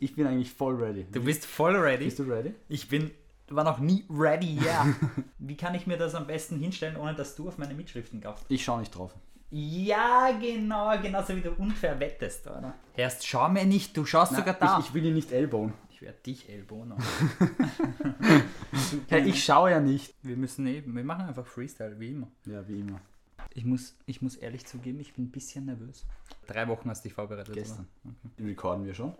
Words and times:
Ich 0.00 0.16
bin 0.16 0.26
eigentlich 0.26 0.50
voll 0.50 0.82
ready. 0.82 1.04
Du 1.12 1.22
bist 1.22 1.44
voll 1.44 1.76
ready. 1.76 2.06
Bist 2.06 2.18
du 2.18 2.22
ready? 2.22 2.54
Ich 2.70 2.88
bin, 2.88 3.10
war 3.48 3.64
noch 3.64 3.78
nie 3.78 4.04
ready, 4.08 4.58
ja. 4.64 4.86
Wie 5.38 5.56
kann 5.56 5.74
ich 5.74 5.86
mir 5.86 5.98
das 5.98 6.14
am 6.14 6.26
besten 6.26 6.58
hinstellen, 6.58 6.96
ohne 6.96 7.14
dass 7.14 7.36
du 7.36 7.46
auf 7.46 7.58
meine 7.58 7.74
Mitschriften 7.74 8.20
gaffst? 8.22 8.46
Ich 8.48 8.64
schaue 8.64 8.80
nicht 8.80 8.96
drauf. 8.96 9.14
Ja, 9.50 10.30
genau, 10.40 10.98
genauso 11.02 11.36
wie 11.36 11.42
du 11.42 11.50
unfair 11.50 12.00
wettest, 12.00 12.46
oder? 12.46 12.74
Erst 12.96 13.26
schau 13.26 13.48
mir 13.50 13.66
nicht, 13.66 13.94
du 13.94 14.06
schaust 14.06 14.34
sogar 14.34 14.54
da. 14.54 14.78
Ich, 14.78 14.86
ich 14.86 14.94
will 14.94 15.04
ihn 15.04 15.14
nicht 15.14 15.32
ellbogen. 15.32 15.74
Ich 15.90 16.00
werde 16.00 16.18
dich 16.24 16.48
Ellbohner. 16.48 16.96
Hey, 19.08 19.22
ich 19.28 19.44
schaue 19.44 19.70
ja 19.72 19.80
nicht. 19.80 20.14
wir 20.22 20.36
müssen 20.36 20.66
eben, 20.66 20.96
wir 20.96 21.04
machen 21.04 21.26
einfach 21.26 21.44
Freestyle, 21.44 22.00
wie 22.00 22.12
immer. 22.12 22.28
Ja, 22.46 22.66
wie 22.66 22.80
immer. 22.80 23.00
Ich 23.52 23.66
muss, 23.66 23.96
ich 24.06 24.22
muss 24.22 24.36
ehrlich 24.36 24.64
zugeben, 24.64 25.00
ich 25.00 25.12
bin 25.12 25.24
ein 25.26 25.30
bisschen 25.30 25.66
nervös. 25.66 26.06
Drei 26.46 26.66
Wochen 26.68 26.88
hast 26.88 27.04
du 27.04 27.08
dich 27.08 27.14
vorbereitet, 27.14 27.52
Gestern. 27.52 27.86
Okay. 28.04 28.48
Recorden 28.48 28.86
wir 28.86 28.94
schon? 28.94 29.14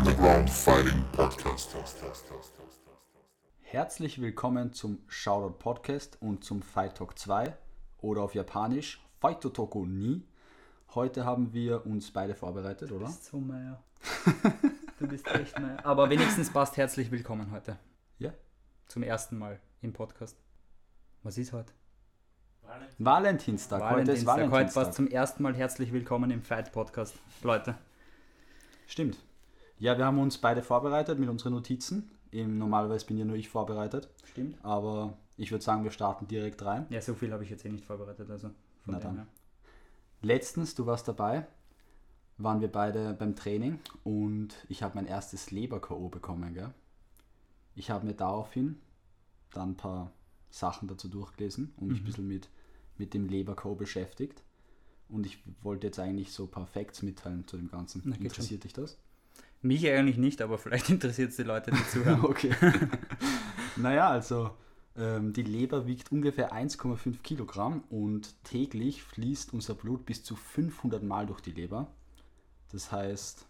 Underground 0.00 0.48
Fighting 0.48 1.04
Podcast. 1.12 1.76
Herzlich 3.60 4.18
willkommen 4.18 4.72
zum 4.72 5.00
Shoutout 5.08 5.58
Podcast 5.58 6.16
und 6.22 6.42
zum 6.42 6.62
Fight 6.62 6.96
Talk 6.96 7.18
2 7.18 7.54
oder 7.98 8.22
auf 8.22 8.34
Japanisch 8.34 9.06
Fight 9.20 9.42
Toko 9.42 9.84
ni. 9.84 10.22
Heute 10.94 11.26
haben 11.26 11.52
wir 11.52 11.84
uns 11.84 12.10
beide 12.12 12.34
vorbereitet, 12.34 12.90
oder? 12.92 13.00
Du 13.00 13.10
bist 13.10 13.26
so 13.26 13.40
Meier. 13.40 13.84
Du 14.98 15.06
bist 15.06 15.28
echt 15.28 15.58
Meier. 15.58 15.84
Aber 15.84 16.08
wenigstens 16.08 16.50
passt 16.50 16.78
herzlich 16.78 17.10
willkommen 17.10 17.50
heute. 17.50 17.78
Ja. 18.18 18.32
Zum 18.88 19.02
ersten 19.02 19.36
Mal 19.36 19.60
im 19.82 19.92
Podcast. 19.92 20.38
Was 21.22 21.36
ist 21.36 21.52
heute? 21.52 21.74
Valentinstag. 22.96 23.82
Heute 23.82 24.12
ist 24.12 24.24
Valentinstag. 24.24 24.36
Heute 24.36 24.50
Valentinstag. 24.50 24.84
passt 24.84 24.96
zum 24.96 25.08
ersten 25.08 25.42
Mal 25.42 25.54
herzlich 25.54 25.92
willkommen 25.92 26.30
im 26.30 26.42
Fight 26.42 26.72
Podcast. 26.72 27.16
Leute. 27.42 27.76
Stimmt. 28.86 29.18
Ja, 29.80 29.98
wir 29.98 30.04
haben 30.04 30.18
uns 30.18 30.38
beide 30.38 30.62
vorbereitet 30.62 31.18
mit 31.18 31.28
unseren 31.28 31.54
Notizen. 31.54 32.10
Im, 32.30 32.58
normalerweise 32.58 33.06
bin 33.06 33.18
ja 33.18 33.24
nur 33.24 33.34
ich 33.36 33.48
vorbereitet. 33.48 34.08
Stimmt. 34.24 34.56
Aber 34.64 35.16
ich 35.36 35.50
würde 35.50 35.64
sagen, 35.64 35.82
wir 35.82 35.90
starten 35.90 36.28
direkt 36.28 36.64
rein. 36.64 36.86
Ja, 36.90 37.00
so 37.00 37.14
viel 37.14 37.32
habe 37.32 37.42
ich 37.42 37.50
jetzt 37.50 37.64
eh 37.64 37.70
nicht 37.70 37.84
vorbereitet, 37.86 38.30
also 38.30 38.48
von 38.84 38.94
Na 38.94 39.00
dann. 39.00 39.16
her. 39.16 39.26
Letztens, 40.22 40.74
du 40.74 40.86
warst 40.86 41.08
dabei, 41.08 41.46
waren 42.36 42.60
wir 42.60 42.70
beide 42.70 43.14
beim 43.14 43.34
Training 43.34 43.78
und 44.04 44.54
ich 44.68 44.82
habe 44.82 44.94
mein 44.96 45.06
erstes 45.06 45.50
Leber-K.O. 45.50 46.08
bekommen. 46.08 46.54
Gell? 46.54 46.72
Ich 47.74 47.90
habe 47.90 48.06
mir 48.06 48.14
daraufhin 48.14 48.80
dann 49.52 49.70
ein 49.70 49.76
paar 49.76 50.12
Sachen 50.50 50.88
dazu 50.88 51.08
durchgelesen 51.08 51.72
und 51.78 51.86
Mhm. 51.86 51.92
mich 51.92 52.00
ein 52.00 52.04
bisschen 52.04 52.28
mit, 52.28 52.48
mit 52.98 53.14
dem 53.14 53.28
Leber-K.O. 53.28 53.74
beschäftigt. 53.74 54.42
Und 55.08 55.26
ich 55.26 55.42
wollte 55.62 55.86
jetzt 55.88 55.98
eigentlich 55.98 56.32
so 56.32 56.44
ein 56.44 56.50
paar 56.50 56.66
Facts 56.66 57.02
mitteilen 57.02 57.46
zu 57.48 57.56
dem 57.56 57.68
Ganzen. 57.70 58.02
Na, 58.04 58.14
Interessiert 58.16 58.62
dich 58.64 58.72
das? 58.74 58.98
Mich 59.62 59.86
eigentlich 59.88 60.16
nicht, 60.16 60.40
aber 60.42 60.58
vielleicht 60.58 60.88
interessiert 60.90 61.30
es 61.30 61.36
die 61.36 61.42
Leute, 61.42 61.70
die 61.70 61.88
zuhören. 61.88 62.20
Okay. 62.24 62.54
naja, 63.76 64.08
also 64.08 64.50
ähm, 64.96 65.32
die 65.32 65.42
Leber 65.42 65.86
wiegt 65.86 66.10
ungefähr 66.12 66.52
1,5 66.52 67.22
Kilogramm 67.22 67.84
und 67.90 68.34
täglich 68.44 69.02
fließt 69.02 69.52
unser 69.52 69.74
Blut 69.74 70.06
bis 70.06 70.24
zu 70.24 70.36
500 70.36 71.02
Mal 71.02 71.26
durch 71.26 71.40
die 71.40 71.52
Leber. 71.52 71.92
Das 72.72 72.90
heißt, 72.90 73.46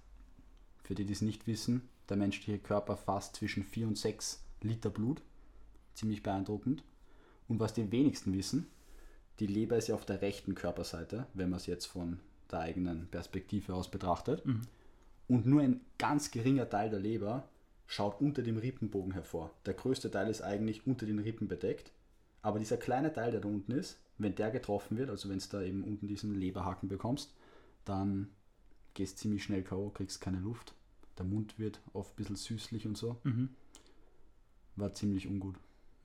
für 0.82 0.94
die, 0.94 1.04
die 1.04 1.12
es 1.12 1.22
nicht 1.22 1.46
wissen, 1.46 1.88
der 2.08 2.16
menschliche 2.16 2.58
Körper 2.58 2.96
fasst 2.96 3.36
zwischen 3.36 3.62
4 3.62 3.86
und 3.86 3.98
6 3.98 4.42
Liter 4.62 4.90
Blut. 4.90 5.22
Ziemlich 5.94 6.22
beeindruckend. 6.22 6.82
Und 7.46 7.60
was 7.60 7.74
die 7.74 7.90
wenigsten 7.90 8.32
wissen, 8.32 8.66
die 9.38 9.46
Leber 9.46 9.76
ist 9.76 9.88
ja 9.88 9.94
auf 9.94 10.04
der 10.04 10.20
rechten 10.22 10.54
Körperseite, 10.54 11.26
wenn 11.34 11.50
man 11.50 11.58
es 11.58 11.66
jetzt 11.66 11.86
von 11.86 12.20
der 12.50 12.60
eigenen 12.60 13.08
Perspektive 13.08 13.74
aus 13.74 13.90
betrachtet. 13.90 14.42
Und 15.30 15.46
nur 15.46 15.60
ein 15.62 15.80
ganz 15.96 16.32
geringer 16.32 16.68
Teil 16.68 16.90
der 16.90 16.98
Leber 16.98 17.48
schaut 17.86 18.20
unter 18.20 18.42
dem 18.42 18.56
Rippenbogen 18.56 19.12
hervor. 19.12 19.52
Der 19.64 19.74
größte 19.74 20.10
Teil 20.10 20.28
ist 20.28 20.42
eigentlich 20.42 20.88
unter 20.88 21.06
den 21.06 21.20
Rippen 21.20 21.46
bedeckt. 21.46 21.92
Aber 22.42 22.58
dieser 22.58 22.78
kleine 22.78 23.12
Teil, 23.12 23.30
der 23.30 23.40
da 23.40 23.46
unten 23.46 23.70
ist, 23.70 24.00
wenn 24.18 24.34
der 24.34 24.50
getroffen 24.50 24.98
wird, 24.98 25.08
also 25.08 25.28
wenn 25.28 25.36
es 25.36 25.48
da 25.48 25.62
eben 25.62 25.84
unten 25.84 26.08
diesen 26.08 26.34
Leberhaken 26.34 26.88
bekommst, 26.88 27.32
dann 27.84 28.28
gehst 28.94 29.18
ziemlich 29.18 29.44
schnell 29.44 29.62
K.O., 29.62 29.90
kriegst 29.90 30.20
keine 30.20 30.40
Luft. 30.40 30.74
Der 31.16 31.24
Mund 31.26 31.60
wird 31.60 31.80
oft 31.92 32.12
ein 32.14 32.16
bisschen 32.16 32.34
süßlich 32.34 32.88
und 32.88 32.96
so. 32.98 33.20
Mhm. 33.22 33.50
War 34.74 34.94
ziemlich 34.94 35.28
ungut. 35.28 35.54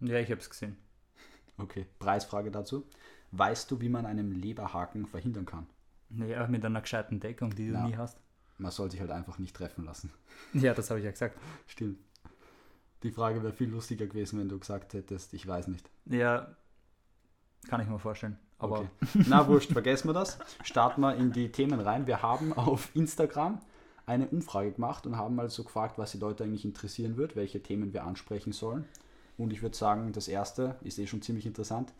Ja, 0.02 0.20
ich 0.20 0.30
habe 0.30 0.40
es 0.42 0.52
gesehen. 0.52 0.78
Okay, 1.58 1.88
Preisfrage 1.98 2.52
dazu. 2.52 2.86
Weißt 3.32 3.72
du, 3.72 3.82
wie 3.82 3.90
man 3.90 4.06
einen 4.06 4.34
Leberhaken 4.36 5.08
verhindern 5.08 5.48
kann? 5.48 5.66
Naja, 6.10 6.46
mit 6.46 6.64
einer 6.64 6.82
gescheiten 6.82 7.20
Deckung, 7.20 7.56
die 7.56 7.70
du 7.70 7.74
Ja. 7.74 7.88
nie 7.88 7.96
hast. 7.96 8.20
Man 8.58 8.72
soll 8.72 8.90
sich 8.92 9.00
halt 9.00 9.12
einfach 9.12 9.38
nicht 9.40 9.56
treffen 9.56 9.86
lassen. 9.86 10.12
Ja, 10.54 10.74
das 10.74 10.90
habe 10.90 11.00
ich 11.00 11.06
ja 11.06 11.12
gesagt. 11.12 11.38
Stimmt. 11.68 12.00
Die 13.04 13.12
Frage 13.12 13.42
wäre 13.44 13.54
viel 13.54 13.70
lustiger 13.70 14.06
gewesen, 14.06 14.40
wenn 14.40 14.50
du 14.50 14.60
gesagt 14.60 14.94
hättest, 14.94 15.34
ich 15.34 15.48
weiß 15.48 15.68
nicht. 15.68 15.90
Ja, 16.06 16.56
kann 17.68 17.82
ich 17.82 17.88
mir 17.88 18.00
vorstellen. 18.00 18.38
Aber 18.58 18.80
Okay. 18.80 18.90
Na 19.28 19.48
wurscht, 19.48 19.72
vergessen 19.72 20.10
wir 20.10 20.14
das. 20.14 20.38
Starten 20.64 21.02
wir 21.02 21.16
in 21.16 21.32
die 21.32 21.52
Themen 21.52 21.80
rein. 21.80 22.08
Wir 22.08 22.22
haben 22.22 22.54
auf 22.54 22.90
Instagram 22.96 23.60
eine 24.06 24.28
Umfrage 24.28 24.72
gemacht 24.72 25.06
und 25.06 25.18
haben 25.18 25.36
mal 25.36 25.50
so 25.50 25.64
gefragt, 25.64 25.98
was 25.98 26.12
die 26.12 26.20
Leute 26.20 26.44
eigentlich 26.44 26.66
interessieren 26.66 27.18
wird, 27.18 27.36
welche 27.36 27.62
Themen 27.62 27.94
wir 27.94 28.04
ansprechen 28.04 28.54
sollen. 28.54 28.86
Und 29.38 29.52
ich 29.52 29.62
würde 29.62 29.76
sagen, 29.76 30.14
das 30.14 30.28
erste 30.28 30.76
ist 30.82 31.00
eh 31.00 31.08
schon 31.08 31.22
ziemlich 31.22 31.46
interessant. 31.46 31.94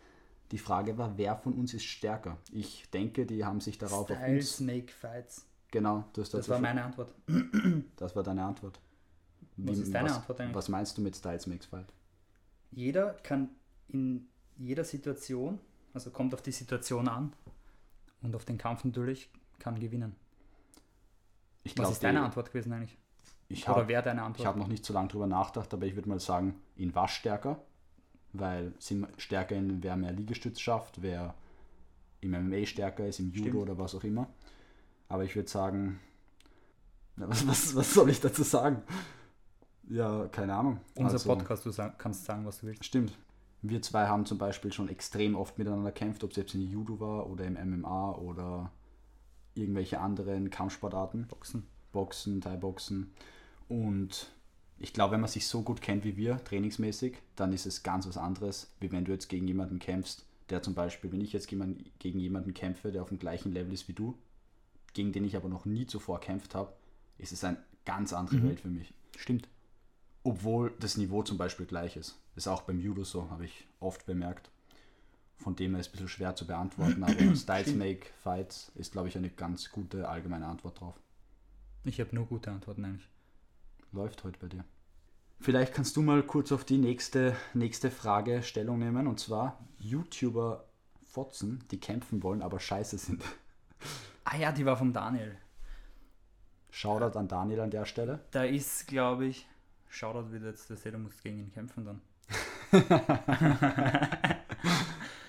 Die 0.52 0.58
Frage 0.58 0.96
war, 0.96 1.18
wer 1.18 1.36
von 1.36 1.54
uns 1.54 1.74
ist 1.74 1.84
stärker? 1.84 2.38
Ich 2.52 2.88
denke, 2.90 3.26
die 3.26 3.44
haben 3.44 3.60
sich 3.60 3.78
darauf 3.78 4.08
auf 4.10 4.16
Style 4.16 4.36
uns. 4.36 4.56
Snake 4.56 4.92
Fights. 4.92 5.44
Genau, 5.76 6.04
du 6.14 6.22
hast 6.22 6.32
Das 6.32 6.40
dazu 6.40 6.50
war 6.52 6.58
meine 6.58 6.82
Antwort. 6.82 7.12
das 7.96 8.16
war 8.16 8.22
deine 8.22 8.42
Antwort. 8.44 8.80
Was 9.58 9.76
Wie- 9.76 9.82
ist 9.82 9.92
deine 9.94 10.08
was, 10.08 10.16
Antwort 10.16 10.40
eigentlich? 10.40 10.54
Was 10.56 10.68
meinst 10.70 10.96
du 10.96 11.02
mit 11.02 11.14
Styles 11.14 11.46
Makes 11.46 11.66
Fight? 11.66 11.92
Jeder 12.70 13.12
kann 13.22 13.50
in 13.88 14.26
jeder 14.56 14.84
Situation, 14.84 15.58
also 15.92 16.10
kommt 16.10 16.32
auf 16.32 16.40
die 16.40 16.52
Situation 16.52 17.08
an 17.08 17.34
und 18.22 18.34
auf 18.34 18.46
den 18.46 18.56
Kampf 18.56 18.84
natürlich, 18.84 19.28
kann 19.58 19.78
gewinnen. 19.78 20.16
Ich 21.62 21.72
Was 21.72 21.76
glaube, 21.76 21.92
ist 21.92 22.02
deine 22.04 22.22
Antwort 22.22 22.50
gewesen 22.52 22.72
eigentlich? 22.72 22.96
ich 23.48 23.64
Oder 23.68 23.76
habe 23.76 23.88
wer 23.88 24.00
deine 24.00 24.20
Ich 24.22 24.26
Antwort? 24.26 24.46
habe 24.48 24.58
noch 24.58 24.68
nicht 24.68 24.84
so 24.86 24.94
lange 24.94 25.08
drüber 25.08 25.26
nachgedacht, 25.26 25.74
aber 25.74 25.84
ich 25.84 25.94
würde 25.94 26.08
mal 26.08 26.20
sagen, 26.20 26.54
in 26.76 26.94
was 26.94 27.10
stärker, 27.10 27.60
weil 28.32 28.72
sind 28.78 29.06
stärker 29.18 29.56
in 29.56 29.82
wer 29.82 29.96
mehr 29.96 30.12
Liegestütz 30.12 30.58
schafft, 30.58 31.02
wer 31.02 31.34
im 32.22 32.30
MMA 32.30 32.64
stärker 32.64 33.06
ist, 33.06 33.20
im 33.20 33.30
Judo 33.30 33.48
Stimmt. 33.50 33.62
oder 33.62 33.78
was 33.78 33.94
auch 33.94 34.04
immer. 34.04 34.26
Aber 35.08 35.24
ich 35.24 35.36
würde 35.36 35.48
sagen, 35.48 36.00
was, 37.16 37.46
was, 37.46 37.74
was 37.76 37.94
soll 37.94 38.10
ich 38.10 38.20
dazu 38.20 38.42
sagen? 38.42 38.82
Ja, 39.88 40.26
keine 40.28 40.54
Ahnung. 40.54 40.80
Unser 40.94 41.14
Also, 41.14 41.28
Podcast, 41.34 41.64
du 41.64 41.70
sag, 41.70 41.98
kannst 41.98 42.24
sagen, 42.24 42.44
was 42.44 42.60
du 42.60 42.66
willst. 42.66 42.84
Stimmt. 42.84 43.12
Wir 43.62 43.82
zwei 43.82 44.06
haben 44.06 44.26
zum 44.26 44.38
Beispiel 44.38 44.72
schon 44.72 44.88
extrem 44.88 45.34
oft 45.34 45.58
miteinander 45.58 45.90
gekämpft, 45.92 46.24
ob 46.24 46.30
es 46.30 46.36
jetzt 46.36 46.54
in 46.54 46.62
Judo 46.62 47.00
war 47.00 47.28
oder 47.30 47.44
im 47.44 47.54
MMA 47.54 48.12
oder 48.12 48.70
irgendwelche 49.54 50.00
anderen 50.00 50.50
Kampfsportarten. 50.50 51.26
Boxen. 51.28 51.66
Boxen, 51.92 52.40
Thai-Boxen. 52.40 53.12
Und 53.68 54.30
ich 54.78 54.92
glaube, 54.92 55.12
wenn 55.12 55.20
man 55.20 55.30
sich 55.30 55.46
so 55.48 55.62
gut 55.62 55.80
kennt 55.80 56.04
wie 56.04 56.16
wir, 56.16 56.42
trainingsmäßig, 56.44 57.16
dann 57.34 57.52
ist 57.52 57.66
es 57.66 57.82
ganz 57.82 58.06
was 58.06 58.18
anderes, 58.18 58.70
wie 58.80 58.92
wenn 58.92 59.04
du 59.04 59.12
jetzt 59.12 59.28
gegen 59.28 59.48
jemanden 59.48 59.78
kämpfst, 59.78 60.24
der 60.50 60.62
zum 60.62 60.74
Beispiel, 60.74 61.10
wenn 61.10 61.20
ich 61.20 61.32
jetzt 61.32 61.48
gegen 61.48 62.20
jemanden 62.20 62.54
kämpfe, 62.54 62.92
der 62.92 63.02
auf 63.02 63.08
dem 63.08 63.18
gleichen 63.18 63.52
Level 63.52 63.72
ist 63.72 63.88
wie 63.88 63.94
du, 63.94 64.16
gegen 64.96 65.12
den 65.12 65.24
ich 65.24 65.36
aber 65.36 65.50
noch 65.50 65.66
nie 65.66 65.86
zuvor 65.86 66.20
kämpft 66.20 66.54
habe, 66.54 66.72
ist 67.18 67.30
es 67.30 67.44
eine 67.44 67.58
ganz 67.84 68.14
andere 68.14 68.42
Welt 68.42 68.60
für 68.60 68.68
mich. 68.68 68.94
Stimmt. 69.16 69.46
Obwohl 70.24 70.72
das 70.80 70.96
Niveau 70.96 71.22
zum 71.22 71.36
Beispiel 71.36 71.66
gleich 71.66 71.96
ist. 71.96 72.18
Ist 72.34 72.48
auch 72.48 72.62
beim 72.62 72.80
Judo 72.80 73.04
so, 73.04 73.30
habe 73.30 73.44
ich 73.44 73.68
oft 73.78 74.06
bemerkt. 74.06 74.50
Von 75.36 75.54
dem 75.54 75.72
her 75.72 75.80
ist 75.80 75.88
es 75.88 75.90
ein 75.90 75.92
bisschen 75.92 76.08
schwer 76.08 76.34
zu 76.34 76.46
beantworten, 76.46 77.02
aber 77.04 77.36
Styles 77.36 77.74
Make 77.74 78.06
Fights 78.22 78.72
ist, 78.74 78.92
glaube 78.92 79.08
ich, 79.08 79.16
eine 79.18 79.28
ganz 79.28 79.70
gute 79.70 80.08
allgemeine 80.08 80.46
Antwort 80.46 80.80
drauf. 80.80 80.98
Ich 81.84 82.00
habe 82.00 82.14
nur 82.14 82.24
gute 82.24 82.50
Antworten 82.50 82.84
eigentlich. 82.86 83.08
läuft 83.92 84.24
heute 84.24 84.38
bei 84.38 84.48
dir. 84.48 84.64
Vielleicht 85.38 85.74
kannst 85.74 85.94
du 85.96 86.02
mal 86.02 86.22
kurz 86.22 86.52
auf 86.52 86.64
die 86.64 86.78
nächste, 86.78 87.36
nächste 87.52 87.90
Frage 87.90 88.42
Stellung 88.42 88.78
nehmen 88.78 89.06
und 89.06 89.20
zwar 89.20 89.62
YouTuber 89.78 90.64
Fotzen, 91.02 91.62
die 91.70 91.78
kämpfen 91.78 92.22
wollen, 92.22 92.40
aber 92.40 92.58
scheiße 92.58 92.96
sind. 92.96 93.22
Ah 94.28 94.36
ja, 94.36 94.50
die 94.50 94.66
war 94.66 94.76
vom 94.76 94.92
Daniel. 94.92 95.36
Shoutout 96.70 97.16
an 97.16 97.28
Daniel 97.28 97.60
an 97.60 97.70
der 97.70 97.84
Stelle. 97.84 98.18
Da 98.32 98.42
ist, 98.42 98.88
glaube 98.88 99.26
ich, 99.26 99.46
Shoutout 99.88 100.32
wieder 100.32 100.48
jetzt, 100.48 100.68
der 100.68 100.92
du 100.92 100.98
musst 100.98 101.22
gegen 101.22 101.38
ihn 101.38 101.52
kämpfen 101.52 101.84
dann. 101.84 102.00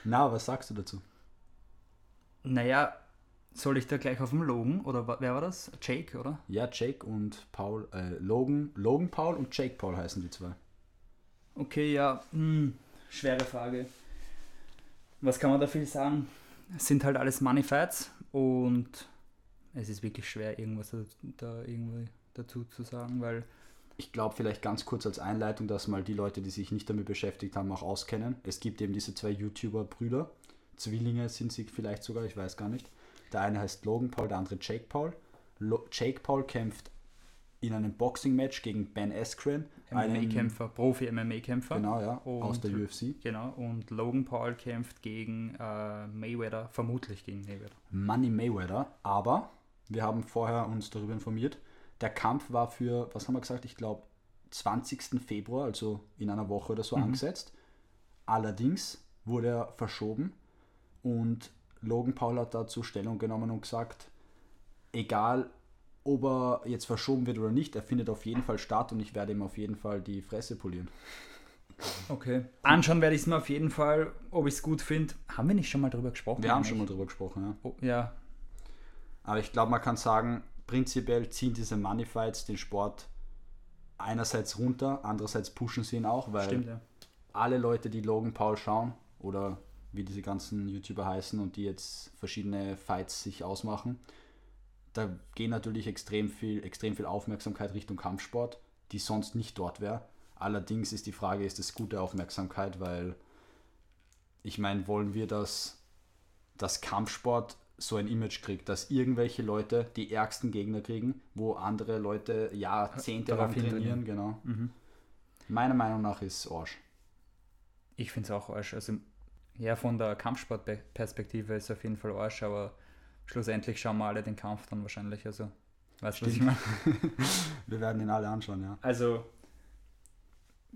Na, 0.04 0.32
was 0.32 0.46
sagst 0.46 0.72
du 0.72 0.74
dazu? 0.74 1.00
Naja, 2.44 2.96
soll 3.54 3.78
ich 3.78 3.86
da 3.86 3.98
gleich 3.98 4.20
auf 4.20 4.32
dem 4.32 4.42
Logen? 4.42 4.82
Oder 4.82 5.08
wer 5.22 5.34
war 5.36 5.42
das? 5.42 5.72
Jake, 5.80 6.18
oder? 6.18 6.40
Ja, 6.48 6.68
Jake 6.72 7.06
und 7.06 7.46
Paul, 7.52 7.88
äh, 7.94 8.18
Logan, 8.18 8.72
Logan 8.74 9.10
Paul 9.10 9.36
und 9.36 9.56
Jake 9.56 9.76
Paul 9.76 9.96
heißen 9.96 10.24
die 10.24 10.32
zwei. 10.32 10.56
Okay, 11.54 11.94
ja, 11.94 12.24
hm, 12.32 12.76
schwere 13.12 13.46
Frage. 13.46 13.86
was 15.22 15.38
kann 15.40 15.52
man 15.52 15.62
da 15.62 15.68
viel 15.68 15.86
sagen? 15.86 16.28
Es 16.76 16.88
sind 16.88 17.04
halt 17.04 17.16
alles 17.16 17.42
Money 17.42 17.64
Fights 17.64 18.12
und 18.38 19.08
es 19.74 19.90
ist 19.90 20.04
wirklich 20.04 20.30
schwer, 20.30 20.60
irgendwas 20.60 20.92
da, 20.92 21.04
da 21.38 21.62
irgendwie 21.64 22.06
dazu 22.36 22.66
zu 22.66 22.84
sagen, 22.84 23.20
weil 23.20 23.46
Ich 24.00 24.12
glaube, 24.12 24.36
vielleicht 24.36 24.62
ganz 24.62 24.86
kurz 24.86 25.08
als 25.08 25.18
Einleitung, 25.18 25.68
dass 25.68 25.88
mal 25.88 26.04
die 26.04 26.14
Leute, 26.14 26.42
die 26.42 26.52
sich 26.52 26.72
nicht 26.72 26.88
damit 26.88 27.06
beschäftigt 27.06 27.56
haben, 27.56 27.72
auch 27.72 27.82
auskennen. 27.82 28.36
Es 28.44 28.60
gibt 28.60 28.80
eben 28.82 28.94
diese 28.94 29.16
zwei 29.16 29.32
YouTuber-Brüder. 29.32 30.30
Zwillinge 30.76 31.30
sind 31.30 31.52
sie 31.52 31.64
vielleicht 31.64 32.04
sogar, 32.04 32.24
ich 32.26 32.38
weiß 32.38 32.58
gar 32.58 32.70
nicht. 32.70 32.88
Der 33.34 33.42
eine 33.42 33.60
heißt 33.60 33.86
Logan 33.86 34.12
Paul, 34.12 34.28
der 34.28 34.38
andere 34.38 34.60
Jake 34.62 34.86
Paul. 34.88 35.14
Lo 35.58 35.88
Jake 35.92 36.20
Paul 36.20 36.44
kämpft 36.46 36.92
in 37.60 37.74
einem 37.74 37.94
Boxing-Match 37.94 38.62
gegen 38.62 38.94
Ben 38.94 39.12
Askren. 39.12 39.66
MMA-Kämpfer, 39.92 40.68
Profi-MMA-Kämpfer. 40.68 41.76
Genau, 41.76 42.02
ja, 42.02 42.14
Und- 42.26 42.42
aus 42.44 42.60
der 42.62 42.72
UFC. 42.72 43.16
Genau, 43.22 43.50
und 43.58 43.90
Logan 43.90 44.26
Paul 44.26 44.54
kämpft 44.56 45.02
gegen 45.02 45.56
äh, 45.60 46.08
Mayweather, 46.08 46.68
vermutlich 46.70 47.24
gegen 47.24 47.42
Mayweather. 47.42 47.76
Money 47.90 48.30
Mayweather, 48.30 48.92
aber 49.04 49.50
wir 49.88 50.04
haben 50.04 50.24
vorher 50.24 50.68
uns 50.68 50.90
darüber 50.90 51.14
informiert. 51.14 51.58
Der 52.02 52.10
Kampf 52.10 52.52
war 52.52 52.68
für, 52.70 53.10
was 53.14 53.28
haben 53.28 53.36
wir 53.36 53.42
gesagt, 53.42 53.66
ich 53.66 53.76
glaube 53.76 54.04
20. 54.52 55.22
Februar, 55.26 55.66
also 55.66 56.02
in 56.18 56.30
einer 56.30 56.50
Woche 56.50 56.74
oder 56.74 56.84
so 56.84 56.96
angesetzt. 56.96 57.54
Allerdings 58.26 59.04
wurde 59.26 59.48
er 59.48 59.74
verschoben 59.78 60.34
und 61.02 61.52
Logan 61.82 62.14
Paul 62.14 62.40
hat 62.40 62.54
dazu 62.54 62.84
Stellung 62.84 63.18
genommen 63.20 63.50
und 63.52 63.62
gesagt, 63.62 64.10
egal 64.92 65.50
ob 66.08 66.24
er 66.24 66.62
jetzt 66.66 66.86
verschoben 66.86 67.28
wird 67.28 67.38
oder 67.38 67.52
nicht, 67.52 67.76
er 67.76 67.84
findet 67.84 68.10
auf 68.10 68.26
jeden 68.26 68.42
Fall 68.42 68.58
statt 68.58 68.92
und 68.92 69.00
ich 69.00 69.14
werde 69.14 69.34
ihm 69.34 69.42
auf 69.42 69.58
jeden 69.58 69.76
Fall 69.76 70.02
die 70.02 70.22
Fresse 70.22 70.56
polieren. 70.56 70.88
Okay. 72.10 72.46
Anschauen 72.64 73.02
werde 73.02 73.16
ich 73.16 73.22
es 73.22 73.28
mir 73.28 73.38
auf 73.38 73.50
jeden 73.50 73.70
Fall, 73.70 74.12
ob 74.32 74.48
ich 74.48 74.56
es 74.56 74.62
gut 74.64 74.82
finde. 74.82 75.14
Haben 75.28 75.50
wir 75.50 75.56
nicht 75.56 75.70
schon 75.70 75.82
mal 75.82 75.90
drüber 75.90 76.10
gesprochen? 76.12 76.42
Wir 76.42 76.56
haben 76.56 76.64
schon 76.64 76.78
mal 76.78 76.88
drüber 76.88 77.06
gesprochen, 77.06 77.44
ja. 77.44 77.56
Oh, 77.62 77.76
ja, 77.82 78.14
Aber 79.24 79.40
ich 79.40 79.52
glaube, 79.52 79.70
man 79.70 79.82
kann 79.82 79.98
sagen, 79.98 80.44
prinzipiell 80.66 81.30
ziehen 81.30 81.54
diese 81.54 81.78
Money 81.78 82.06
Fights 82.06 82.46
den 82.46 82.58
Sport 82.58 83.08
einerseits 83.98 84.58
runter, 84.58 85.02
andererseits 85.04 85.50
pushen 85.50 85.84
sie 85.84 85.98
ihn 85.98 86.06
auch, 86.06 86.32
weil 86.34 86.46
stimmt, 86.46 86.68
ja. 86.68 86.82
alle 87.34 87.58
Leute, 87.58 87.90
die 87.90 88.02
Logan 88.02 88.34
Paul 88.34 88.58
schauen 88.58 88.94
oder 89.20 89.58
wie 89.92 90.04
diese 90.04 90.22
ganzen 90.22 90.68
YouTuber 90.68 91.06
heißen 91.06 91.40
und 91.40 91.58
die 91.58 91.64
jetzt 91.64 92.12
verschiedene 92.18 92.78
Fights 92.78 93.24
sich 93.24 93.44
ausmachen, 93.44 94.00
da 94.98 95.18
gehen 95.36 95.52
natürlich 95.52 95.88
extrem 95.88 96.30
viel, 96.30 96.64
extrem 96.64 96.96
viel 96.96 97.06
Aufmerksamkeit 97.06 97.74
Richtung 97.74 97.98
Kampfsport, 97.98 98.60
die 98.92 99.00
sonst 99.00 99.36
nicht 99.36 99.58
dort 99.58 99.82
wäre. 99.82 100.02
Allerdings 100.36 100.94
ist 100.94 101.06
die 101.06 101.12
Frage, 101.12 101.46
ist 101.46 101.60
es 101.60 101.74
gute 101.74 102.02
Aufmerksamkeit, 102.02 102.80
weil 102.80 103.16
ich 104.44 104.58
meine, 104.60 104.88
wollen 104.88 105.14
wir, 105.14 105.28
dass 105.28 105.78
das 106.58 106.82
Kampfsport 106.82 107.58
so 107.78 107.98
ein 107.98 108.08
Image 108.08 108.42
kriegt, 108.42 108.70
dass 108.70 108.90
irgendwelche 108.90 109.44
Leute 109.44 109.90
die 109.96 110.12
ärgsten 110.12 110.52
Gegner 110.52 110.82
kriegen, 110.82 111.22
wo 111.36 111.54
andere 111.54 112.00
Leute 112.00 112.50
Jahrzehnte 112.54 113.36
Daraufhin 113.36 113.70
trainieren, 113.70 114.06
genau. 114.06 114.40
Meiner 115.48 115.76
Meinung 115.76 116.02
nach 116.02 116.22
ist 116.22 116.50
Arsch. 116.52 116.78
Ich 117.96 118.12
finde 118.12 118.28
es 118.28 118.32
auch 118.32 118.50
Arsch. 118.50 118.74
Also, 118.74 118.94
ja, 119.60 119.76
von 119.76 119.98
der 119.98 120.16
Kampfsportperspektive 120.16 121.56
ist 121.56 121.66
es 121.66 121.72
auf 121.72 121.84
jeden 121.84 121.98
Fall 121.98 122.12
Arsch, 122.14 122.42
aber 122.44 122.74
schlussendlich 123.28 123.80
schauen 123.80 124.00
wir 124.00 124.06
alle 124.06 124.24
den 124.24 124.36
Kampf 124.36 124.66
dann 124.68 124.82
wahrscheinlich. 124.82 125.26
Also, 125.26 125.52
weißt 126.00 126.22
du, 126.22 126.26
was 126.26 126.34
ich 126.34 126.42
meine? 126.42 126.58
Wir 127.68 127.80
werden 127.80 128.02
ihn 128.02 128.10
alle 128.10 128.28
anschauen, 128.28 128.64
ja. 128.64 128.78
Also, 128.82 129.26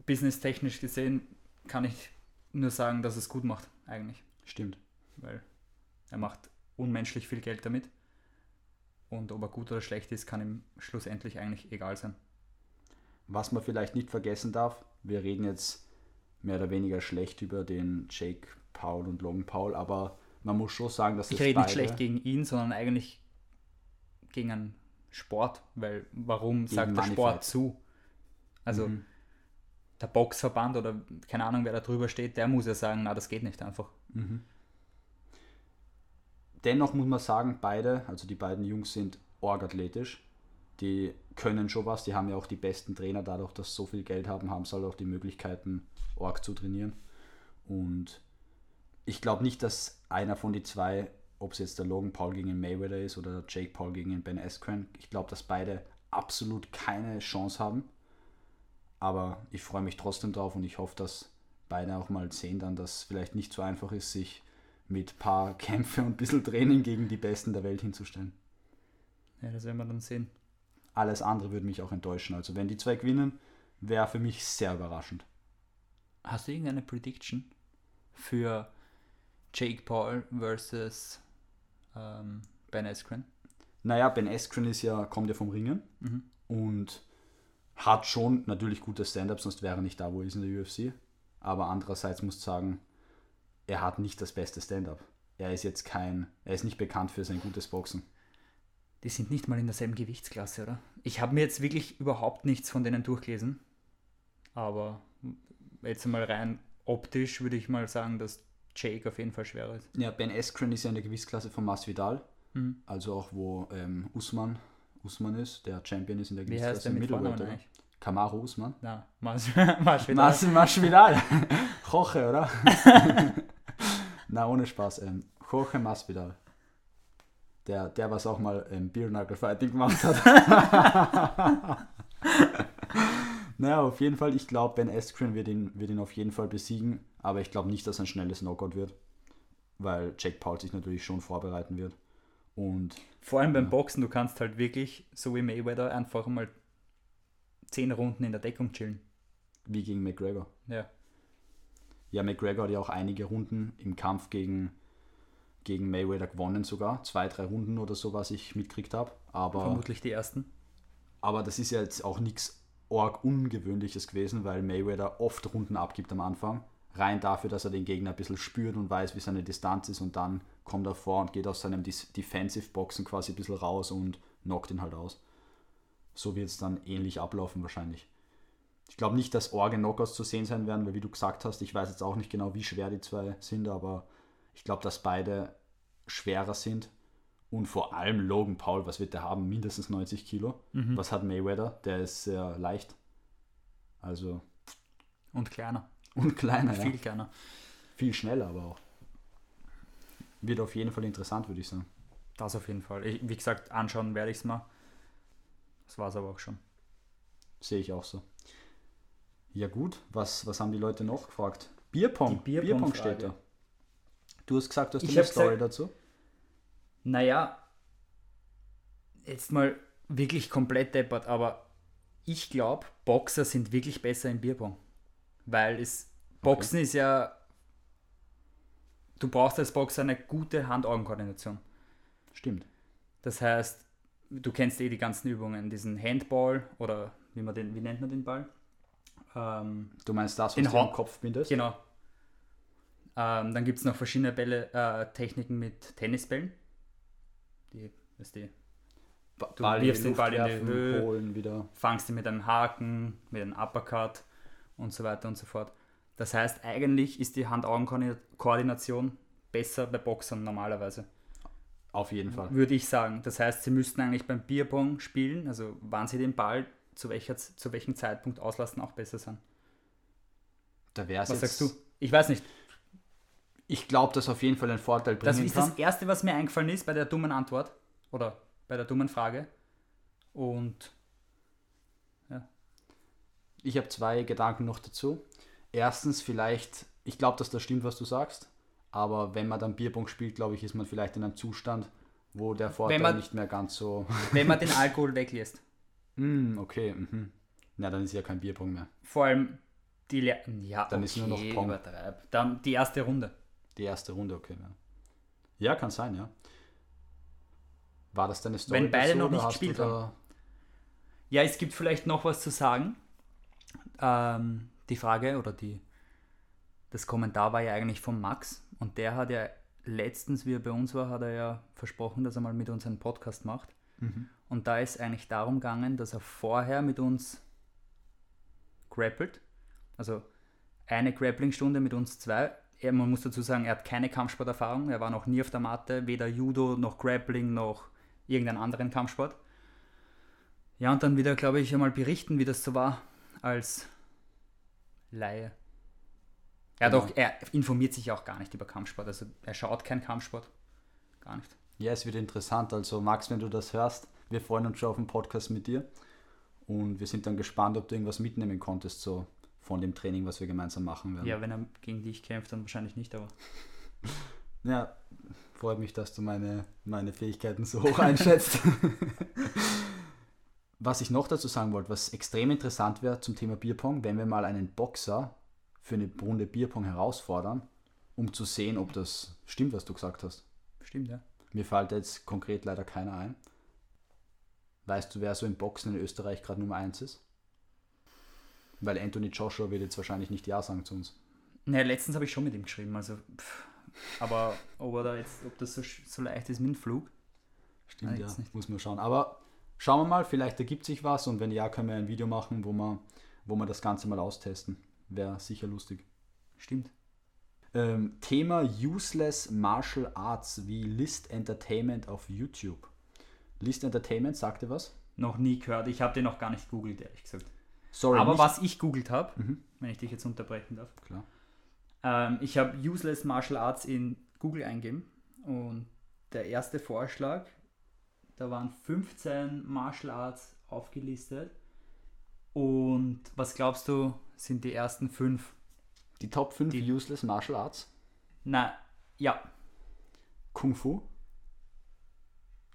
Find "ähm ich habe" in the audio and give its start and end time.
422.04-422.78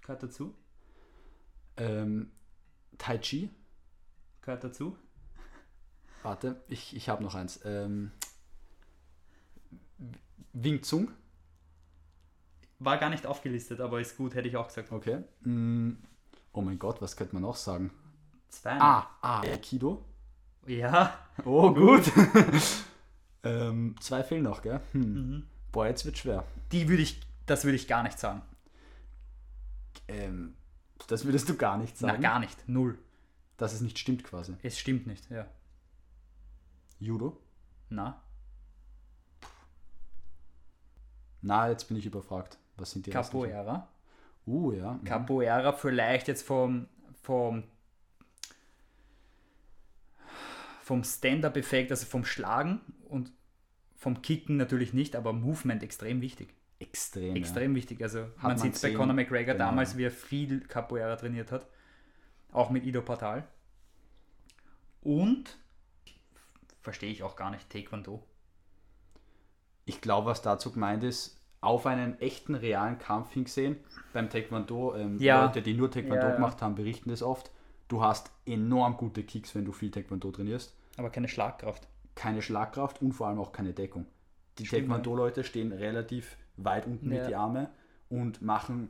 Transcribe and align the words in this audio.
gehört 0.01 0.23
dazu, 0.23 0.53
ähm, 1.77 2.31
Tai 2.97 3.17
Chi. 3.19 3.49
gehört 4.41 4.63
dazu. 4.63 4.97
Warte, 6.23 6.61
ich, 6.67 6.95
ich 6.95 7.09
habe 7.09 7.23
noch 7.23 7.35
eins. 7.35 7.59
Ähm, 7.63 8.11
Wing 10.53 10.81
Zung. 10.83 11.11
War 12.79 12.97
gar 12.97 13.09
nicht 13.09 13.25
aufgelistet, 13.25 13.79
aber 13.79 13.99
ist 13.99 14.17
gut, 14.17 14.35
hätte 14.35 14.47
ich 14.47 14.55
auch 14.55 14.67
gesagt. 14.67 14.91
Okay. 14.91 15.23
Mm, 15.41 15.93
oh 16.53 16.61
mein 16.61 16.77
Gott, 16.77 17.01
was 17.01 17.15
könnte 17.15 17.33
man 17.33 17.41
noch 17.41 17.55
sagen? 17.55 17.91
Zwei. 18.49 18.79
Ah, 18.79 19.09
ah, 19.21 19.41
Aikido. 19.41 20.05
Ja. 20.67 21.17
Oh, 21.45 21.73
gut. 21.73 22.11
ähm, 23.43 23.95
zwei 23.99 24.23
fehlen 24.23 24.43
noch, 24.43 24.61
gell? 24.61 24.79
Hm. 24.91 25.13
Mhm. 25.13 25.47
Boah, 25.71 25.87
jetzt 25.87 26.05
wird 26.05 26.17
schwer. 26.17 26.43
Die 26.71 26.87
würde 26.87 27.01
ich, 27.03 27.19
das 27.45 27.63
würde 27.63 27.75
ich 27.75 27.87
gar 27.87 28.03
nicht 28.03 28.19
sagen. 28.19 28.41
Ähm, 30.07 30.55
das 31.07 31.25
würdest 31.25 31.49
du 31.49 31.55
gar 31.55 31.77
nicht 31.77 31.97
sagen. 31.97 32.21
Na, 32.21 32.29
gar 32.29 32.39
nicht. 32.39 32.67
Null. 32.67 32.97
Dass 33.57 33.73
es 33.73 33.81
nicht 33.81 33.97
stimmt 33.97 34.23
quasi. 34.23 34.55
Es 34.61 34.77
stimmt 34.77 35.07
nicht, 35.07 35.29
ja. 35.31 35.47
Judo? 36.99 37.39
Na? 37.89 38.21
Na, 41.41 41.69
jetzt 41.69 41.87
bin 41.87 41.97
ich 41.97 42.05
überfragt. 42.05 42.57
Was 42.77 42.91
sind 42.91 43.05
die? 43.05 43.11
Capoeira. 43.11 43.87
Uh, 44.45 44.71
ja. 44.71 44.93
mhm. 44.93 45.03
Capoeira 45.03 45.73
vielleicht 45.73 46.27
jetzt 46.27 46.43
vom, 46.43 46.87
vom, 47.21 47.63
vom 50.81 51.03
Stand-Up-Effekt, 51.03 51.91
also 51.91 52.05
vom 52.05 52.23
Schlagen 52.23 52.81
und 53.09 53.31
vom 53.95 54.21
Kicken 54.21 54.57
natürlich 54.57 54.93
nicht, 54.93 55.15
aber 55.15 55.33
Movement 55.33 55.83
extrem 55.83 56.21
wichtig. 56.21 56.53
Extrem. 56.79 57.35
Extrem 57.35 57.75
wichtig. 57.75 58.01
Also 58.03 58.19
man, 58.19 58.51
man 58.51 58.57
sieht 58.57 58.75
es 58.75 58.81
bei. 58.81 58.93
Conor 58.93 59.15
McGregor 59.15 59.53
Genau. 59.53 59.65
damals, 59.65 59.97
wie 59.97 60.03
er 60.03 60.11
viel 60.11 60.61
Capoeira 60.61 61.15
trainiert 61.15 61.51
hat. 61.51 61.67
Auch 62.51 62.69
mit 62.69 62.85
Ido 62.85 63.01
Portal. 63.01 63.47
Und 65.01 65.57
verstehe 66.81 67.11
ich 67.11 67.23
auch 67.23 67.35
gar 67.35 67.49
nicht, 67.49 67.69
Taekwondo. 67.69 68.15
Ja. 68.15 69.21
Ich 69.85 70.01
glaube, 70.01 70.27
was 70.27 70.41
dazu 70.41 70.71
gemeint 70.71 71.03
ist, 71.03 71.36
auf 71.61 71.85
einen 71.85 72.19
echten, 72.19 72.55
realen 72.55 72.97
Kampf 72.99 73.31
hingesehen. 73.31 73.77
Beim 74.13 74.29
Taekwondo, 74.29 74.95
ähm, 74.95 75.17
Ja. 75.19 75.45
Leute, 75.45 75.61
die 75.61 75.73
nur 75.73 75.89
Taekwondo 75.91 76.23
Ja, 76.23 76.29
ja. 76.29 76.35
gemacht 76.35 76.61
haben, 76.61 76.75
berichten 76.75 77.09
das 77.09 77.23
oft. 77.23 77.51
Du 77.87 78.01
hast 78.01 78.31
enorm 78.45 78.97
gute 78.97 79.23
Kicks, 79.23 79.55
wenn 79.55 79.65
du 79.65 79.71
viel 79.71 79.91
Taekwondo 79.91 80.31
trainierst. 80.31 80.75
Aber 80.97 81.09
keine 81.09 81.27
Schlagkraft. 81.27 81.87
Keine 82.15 82.41
Schlagkraft 82.41 83.01
und 83.01 83.13
vor 83.13 83.27
allem 83.27 83.39
auch 83.39 83.51
keine 83.51 83.73
Deckung. 83.73 84.05
Die 84.57 84.63
Taekwondo-Leute 84.63 85.43
stehen 85.43 85.71
relativ 85.71 86.35
weit 86.57 86.87
unten 86.87 87.09
mit 87.09 87.27
die 87.27 87.35
Arme 87.35 87.69
und 88.09 88.41
machen 88.41 88.89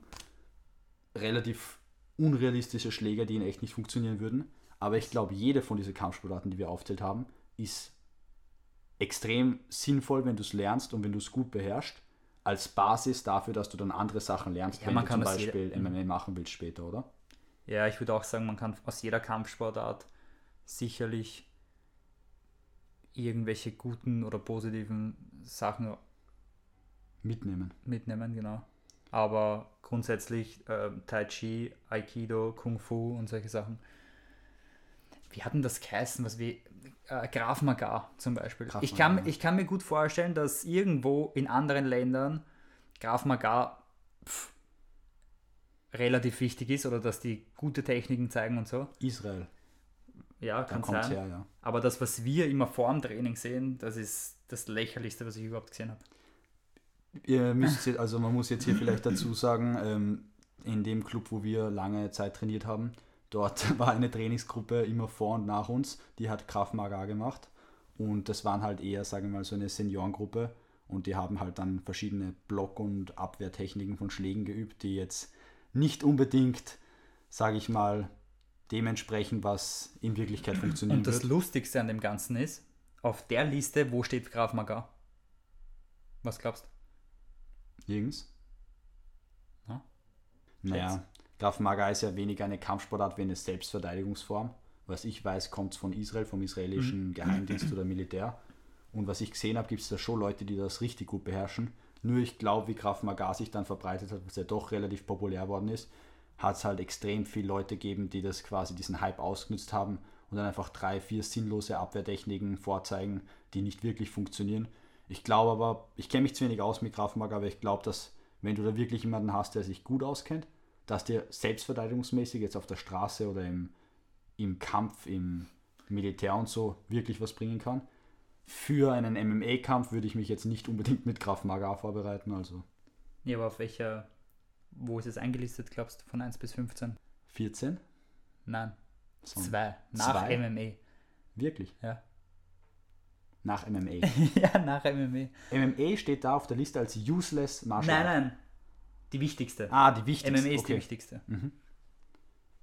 relativ 1.15 1.77
unrealistische 2.17 2.91
Schläge, 2.91 3.25
die 3.25 3.35
in 3.35 3.41
echt 3.41 3.61
nicht 3.61 3.73
funktionieren 3.73 4.19
würden. 4.19 4.49
Aber 4.79 4.97
ich 4.97 5.09
glaube, 5.09 5.33
jede 5.33 5.61
von 5.61 5.77
diesen 5.77 5.93
Kampfsportarten, 5.93 6.51
die 6.51 6.57
wir 6.57 6.69
aufzählt 6.69 7.01
haben, 7.01 7.25
ist 7.57 7.91
extrem 8.99 9.59
sinnvoll, 9.69 10.25
wenn 10.25 10.35
du 10.35 10.41
es 10.41 10.53
lernst 10.53 10.93
und 10.93 11.03
wenn 11.03 11.11
du 11.11 11.17
es 11.17 11.31
gut 11.31 11.51
beherrschst, 11.51 12.01
als 12.47 12.67
Basis 12.69 13.23
dafür, 13.23 13.53
dass 13.53 13.69
du 13.69 13.77
dann 13.77 13.91
andere 13.91 14.21
Sachen 14.21 14.53
lernst, 14.53 14.81
Ja, 14.81 14.87
wenn 14.87 14.95
man 14.95 15.05
du 15.05 15.11
zum 15.11 15.23
Beispiel 15.23 15.71
MMA 15.77 16.03
machen 16.05 16.35
willst 16.37 16.51
später, 16.51 16.83
oder? 16.85 17.03
Ja, 17.67 17.87
ich 17.87 17.99
würde 17.99 18.13
auch 18.13 18.23
sagen, 18.23 18.45
man 18.45 18.55
kann 18.57 18.75
aus 18.85 19.01
jeder 19.01 19.19
Kampfsportart 19.19 20.05
sicherlich 20.65 21.45
irgendwelche 23.13 23.71
guten 23.71 24.23
oder 24.23 24.39
positiven 24.39 25.17
Sachen 25.43 25.97
Mitnehmen. 27.23 27.73
mitnehmen, 27.85 28.35
genau. 28.35 28.61
Aber 29.11 29.69
grundsätzlich 29.81 30.63
ähm, 30.67 31.01
Tai 31.07 31.25
Chi, 31.25 31.73
Aikido, 31.89 32.53
Kung 32.53 32.79
Fu 32.79 33.17
und 33.17 33.29
solche 33.29 33.49
Sachen. 33.49 33.79
Wie 35.31 35.43
hatten 35.43 35.61
das 35.61 35.79
geheißen, 35.81 36.23
was 36.25 36.37
wir. 36.37 36.55
Äh, 37.09 37.27
Graf 37.29 37.61
Maga 37.61 38.09
zum 38.17 38.33
Beispiel. 38.33 38.67
Krav 38.67 38.83
ich, 38.83 38.95
kann, 38.95 39.15
Maga. 39.15 39.27
ich 39.27 39.39
kann 39.39 39.55
mir 39.55 39.65
gut 39.65 39.81
vorstellen, 39.83 40.33
dass 40.33 40.63
irgendwo 40.65 41.31
in 41.35 41.47
anderen 41.47 41.85
Ländern 41.85 42.43
Graf 42.99 43.23
Maga 43.25 43.77
pff, 44.25 44.51
relativ 45.93 46.39
wichtig 46.41 46.69
ist 46.69 46.85
oder 46.85 46.99
dass 46.99 47.19
die 47.19 47.45
gute 47.55 47.83
Techniken 47.83 48.29
zeigen 48.29 48.57
und 48.57 48.67
so. 48.67 48.87
Israel, 48.99 49.47
Ja, 50.39 50.57
da 50.57 50.63
kann 50.65 50.81
kommt 50.81 51.03
sein. 51.05 51.11
her, 51.13 51.27
ja. 51.27 51.45
Aber 51.61 51.79
das, 51.79 52.01
was 52.01 52.23
wir 52.25 52.47
immer 52.49 52.67
vor 52.67 52.91
dem 52.91 53.01
Training 53.01 53.35
sehen, 53.35 53.77
das 53.77 53.95
ist 53.97 54.35
das 54.49 54.67
lächerlichste, 54.67 55.25
was 55.25 55.35
ich 55.37 55.45
überhaupt 55.45 55.71
gesehen 55.71 55.91
habe. 55.91 56.01
Ihr 57.23 57.53
müsst 57.53 57.85
jetzt, 57.87 57.99
also 57.99 58.19
man 58.19 58.33
muss 58.33 58.49
jetzt 58.49 58.65
hier 58.65 58.75
vielleicht 58.75 59.05
dazu 59.05 59.33
sagen, 59.33 59.77
ähm, 59.81 60.25
in 60.63 60.83
dem 60.83 61.03
Club, 61.03 61.31
wo 61.31 61.41
wir 61.43 61.69
lange 61.71 62.11
Zeit 62.11 62.35
trainiert 62.35 62.65
haben, 62.65 62.91
dort 63.29 63.77
war 63.79 63.91
eine 63.91 64.09
Trainingsgruppe 64.11 64.83
immer 64.83 65.07
vor 65.07 65.35
und 65.35 65.45
nach 65.45 65.69
uns, 65.69 65.99
die 66.19 66.29
hat 66.29 66.47
Krav 66.47 66.73
Maga 66.73 67.05
gemacht 67.05 67.49
und 67.97 68.29
das 68.29 68.45
waren 68.45 68.61
halt 68.61 68.81
eher, 68.81 69.03
sagen 69.03 69.27
wir 69.27 69.39
mal, 69.39 69.43
so 69.43 69.55
eine 69.55 69.69
Seniorengruppe 69.69 70.55
und 70.87 71.07
die 71.07 71.15
haben 71.15 71.39
halt 71.39 71.59
dann 71.59 71.79
verschiedene 71.81 72.33
Block- 72.47 72.79
und 72.79 73.17
Abwehrtechniken 73.17 73.97
von 73.97 74.09
Schlägen 74.09 74.45
geübt, 74.45 74.83
die 74.83 74.95
jetzt 74.95 75.33
nicht 75.73 76.03
unbedingt, 76.03 76.77
sage 77.29 77.57
ich 77.57 77.69
mal, 77.69 78.09
dementsprechend, 78.71 79.43
was 79.43 79.97
in 80.01 80.17
Wirklichkeit 80.17 80.57
funktionieren 80.57 80.99
Und 80.99 81.07
das 81.07 81.21
wird. 81.21 81.25
Lustigste 81.25 81.79
an 81.79 81.87
dem 81.87 81.99
Ganzen 81.99 82.35
ist, 82.35 82.63
auf 83.01 83.25
der 83.27 83.45
Liste, 83.45 83.91
wo 83.91 84.03
steht 84.03 84.31
Graf 84.31 84.53
Maga? 84.53 84.89
Was 86.23 86.39
glaubst 86.39 86.65
du? 86.65 87.91
Nirgends. 87.91 88.33
Ja. 89.67 89.81
Naja, 90.63 91.07
Krav 91.39 91.59
Maga 91.59 91.89
ist 91.89 92.01
ja 92.01 92.15
weniger 92.15 92.45
eine 92.45 92.57
Kampfsportart 92.57 93.17
wie 93.17 93.21
eine 93.21 93.35
Selbstverteidigungsform. 93.35 94.49
Was 94.87 95.05
ich 95.05 95.23
weiß, 95.23 95.51
kommt 95.51 95.73
es 95.73 95.77
von 95.77 95.93
Israel, 95.93 96.25
vom 96.25 96.41
israelischen 96.41 97.13
Geheimdienst 97.13 97.71
oder 97.71 97.83
Militär. 97.83 98.37
Und 98.93 99.05
was 99.05 99.21
ich 99.21 99.31
gesehen 99.31 99.57
habe, 99.57 99.67
gibt 99.67 99.81
es 99.81 99.89
da 99.89 99.97
schon 99.97 100.19
Leute, 100.19 100.45
die 100.45 100.55
das 100.55 100.81
richtig 100.81 101.07
gut 101.07 101.23
beherrschen. 101.25 101.73
Nur 102.01 102.19
ich 102.19 102.39
glaube, 102.39 102.69
wie 102.69 102.73
Krav 102.73 103.03
Maga 103.03 103.33
sich 103.33 103.51
dann 103.51 103.65
verbreitet 103.65 104.11
hat, 104.11 104.21
was 104.25 104.35
ja 104.35 104.43
doch 104.43 104.71
relativ 104.71 105.05
populär 105.05 105.47
worden 105.47 105.69
ist, 105.69 105.89
hat 106.37 106.55
es 106.55 106.65
halt 106.65 106.79
extrem 106.79 107.25
viele 107.25 107.47
Leute 107.47 107.75
gegeben, 107.75 108.09
die 108.09 108.21
das 108.21 108.43
quasi 108.43 108.75
diesen 108.75 109.01
Hype 109.01 109.19
ausgenutzt 109.19 109.73
haben 109.73 109.99
und 110.29 110.37
dann 110.37 110.45
einfach 110.45 110.69
drei, 110.69 111.01
vier 111.01 111.23
sinnlose 111.23 111.77
Abwehrtechniken 111.77 112.57
vorzeigen, 112.57 113.21
die 113.53 113.61
nicht 113.61 113.83
wirklich 113.83 114.09
funktionieren. 114.09 114.67
Ich 115.09 115.23
glaube 115.23 115.51
aber, 115.51 115.87
ich 115.95 116.09
kenne 116.09 116.23
mich 116.23 116.35
zu 116.35 116.45
wenig 116.45 116.61
aus 116.61 116.81
mit 116.81 116.93
Krav 116.93 117.15
Maga, 117.15 117.37
aber 117.37 117.47
ich 117.47 117.59
glaube, 117.59 117.83
dass 117.83 118.13
wenn 118.41 118.55
du 118.55 118.63
da 118.63 118.75
wirklich 118.75 119.03
jemanden 119.03 119.33
hast, 119.33 119.55
der 119.55 119.63
sich 119.63 119.83
gut 119.83 120.03
auskennt, 120.03 120.47
dass 120.87 121.03
dir 121.03 121.27
selbstverteidigungsmäßig 121.29 122.41
jetzt 122.41 122.55
auf 122.55 122.65
der 122.65 122.77
Straße 122.77 123.29
oder 123.29 123.45
im, 123.45 123.69
im 124.37 124.57
Kampf, 124.57 125.05
im 125.05 125.45
Militär 125.89 126.33
und 126.35 126.49
so 126.49 126.77
wirklich 126.89 127.21
was 127.21 127.33
bringen 127.33 127.59
kann. 127.59 127.81
Für 128.45 128.93
einen 128.93 129.13
MMA-Kampf 129.15 129.91
würde 129.91 130.07
ich 130.07 130.15
mich 130.15 130.29
jetzt 130.29 130.45
nicht 130.45 130.69
unbedingt 130.69 131.05
mit 131.05 131.19
Krav 131.19 131.43
Maga 131.43 131.75
vorbereiten, 131.75 132.31
also 132.33 132.63
Ja, 133.25 133.37
aber 133.37 133.47
auf 133.47 133.59
welcher, 133.59 134.07
wo 134.71 134.97
ist 134.97 135.05
es 135.05 135.17
eingelistet, 135.17 135.69
glaubst 135.69 136.01
du, 136.01 136.09
von 136.09 136.21
1 136.21 136.37
bis 136.37 136.53
15? 136.53 136.95
14? 137.27 137.79
Nein, 138.45 138.71
So, 139.23 139.41
2. 139.41 139.75
Nach 139.91 140.11
Zwei? 140.11 140.37
MMA. 140.37 140.71
Wirklich? 141.35 141.75
Ja. 141.81 142.01
Nach 143.43 143.67
MMA. 143.67 143.91
ja, 144.35 144.57
nach 144.59 144.85
MMA. 144.85 145.27
MMA 145.51 145.97
steht 145.97 146.23
da 146.23 146.35
auf 146.35 146.47
der 146.47 146.55
Liste 146.55 146.79
als 146.79 146.95
useless 146.95 147.65
Martial 147.65 148.03
Nein, 148.03 148.23
nein. 148.23 148.37
Die 149.13 149.19
wichtigste. 149.19 149.71
Ah, 149.71 149.91
die 149.91 150.05
wichtigste. 150.05 150.41
MMA 150.41 150.53
ist 150.53 150.59
okay. 150.61 150.73
die 150.73 150.79
wichtigste. 150.79 151.21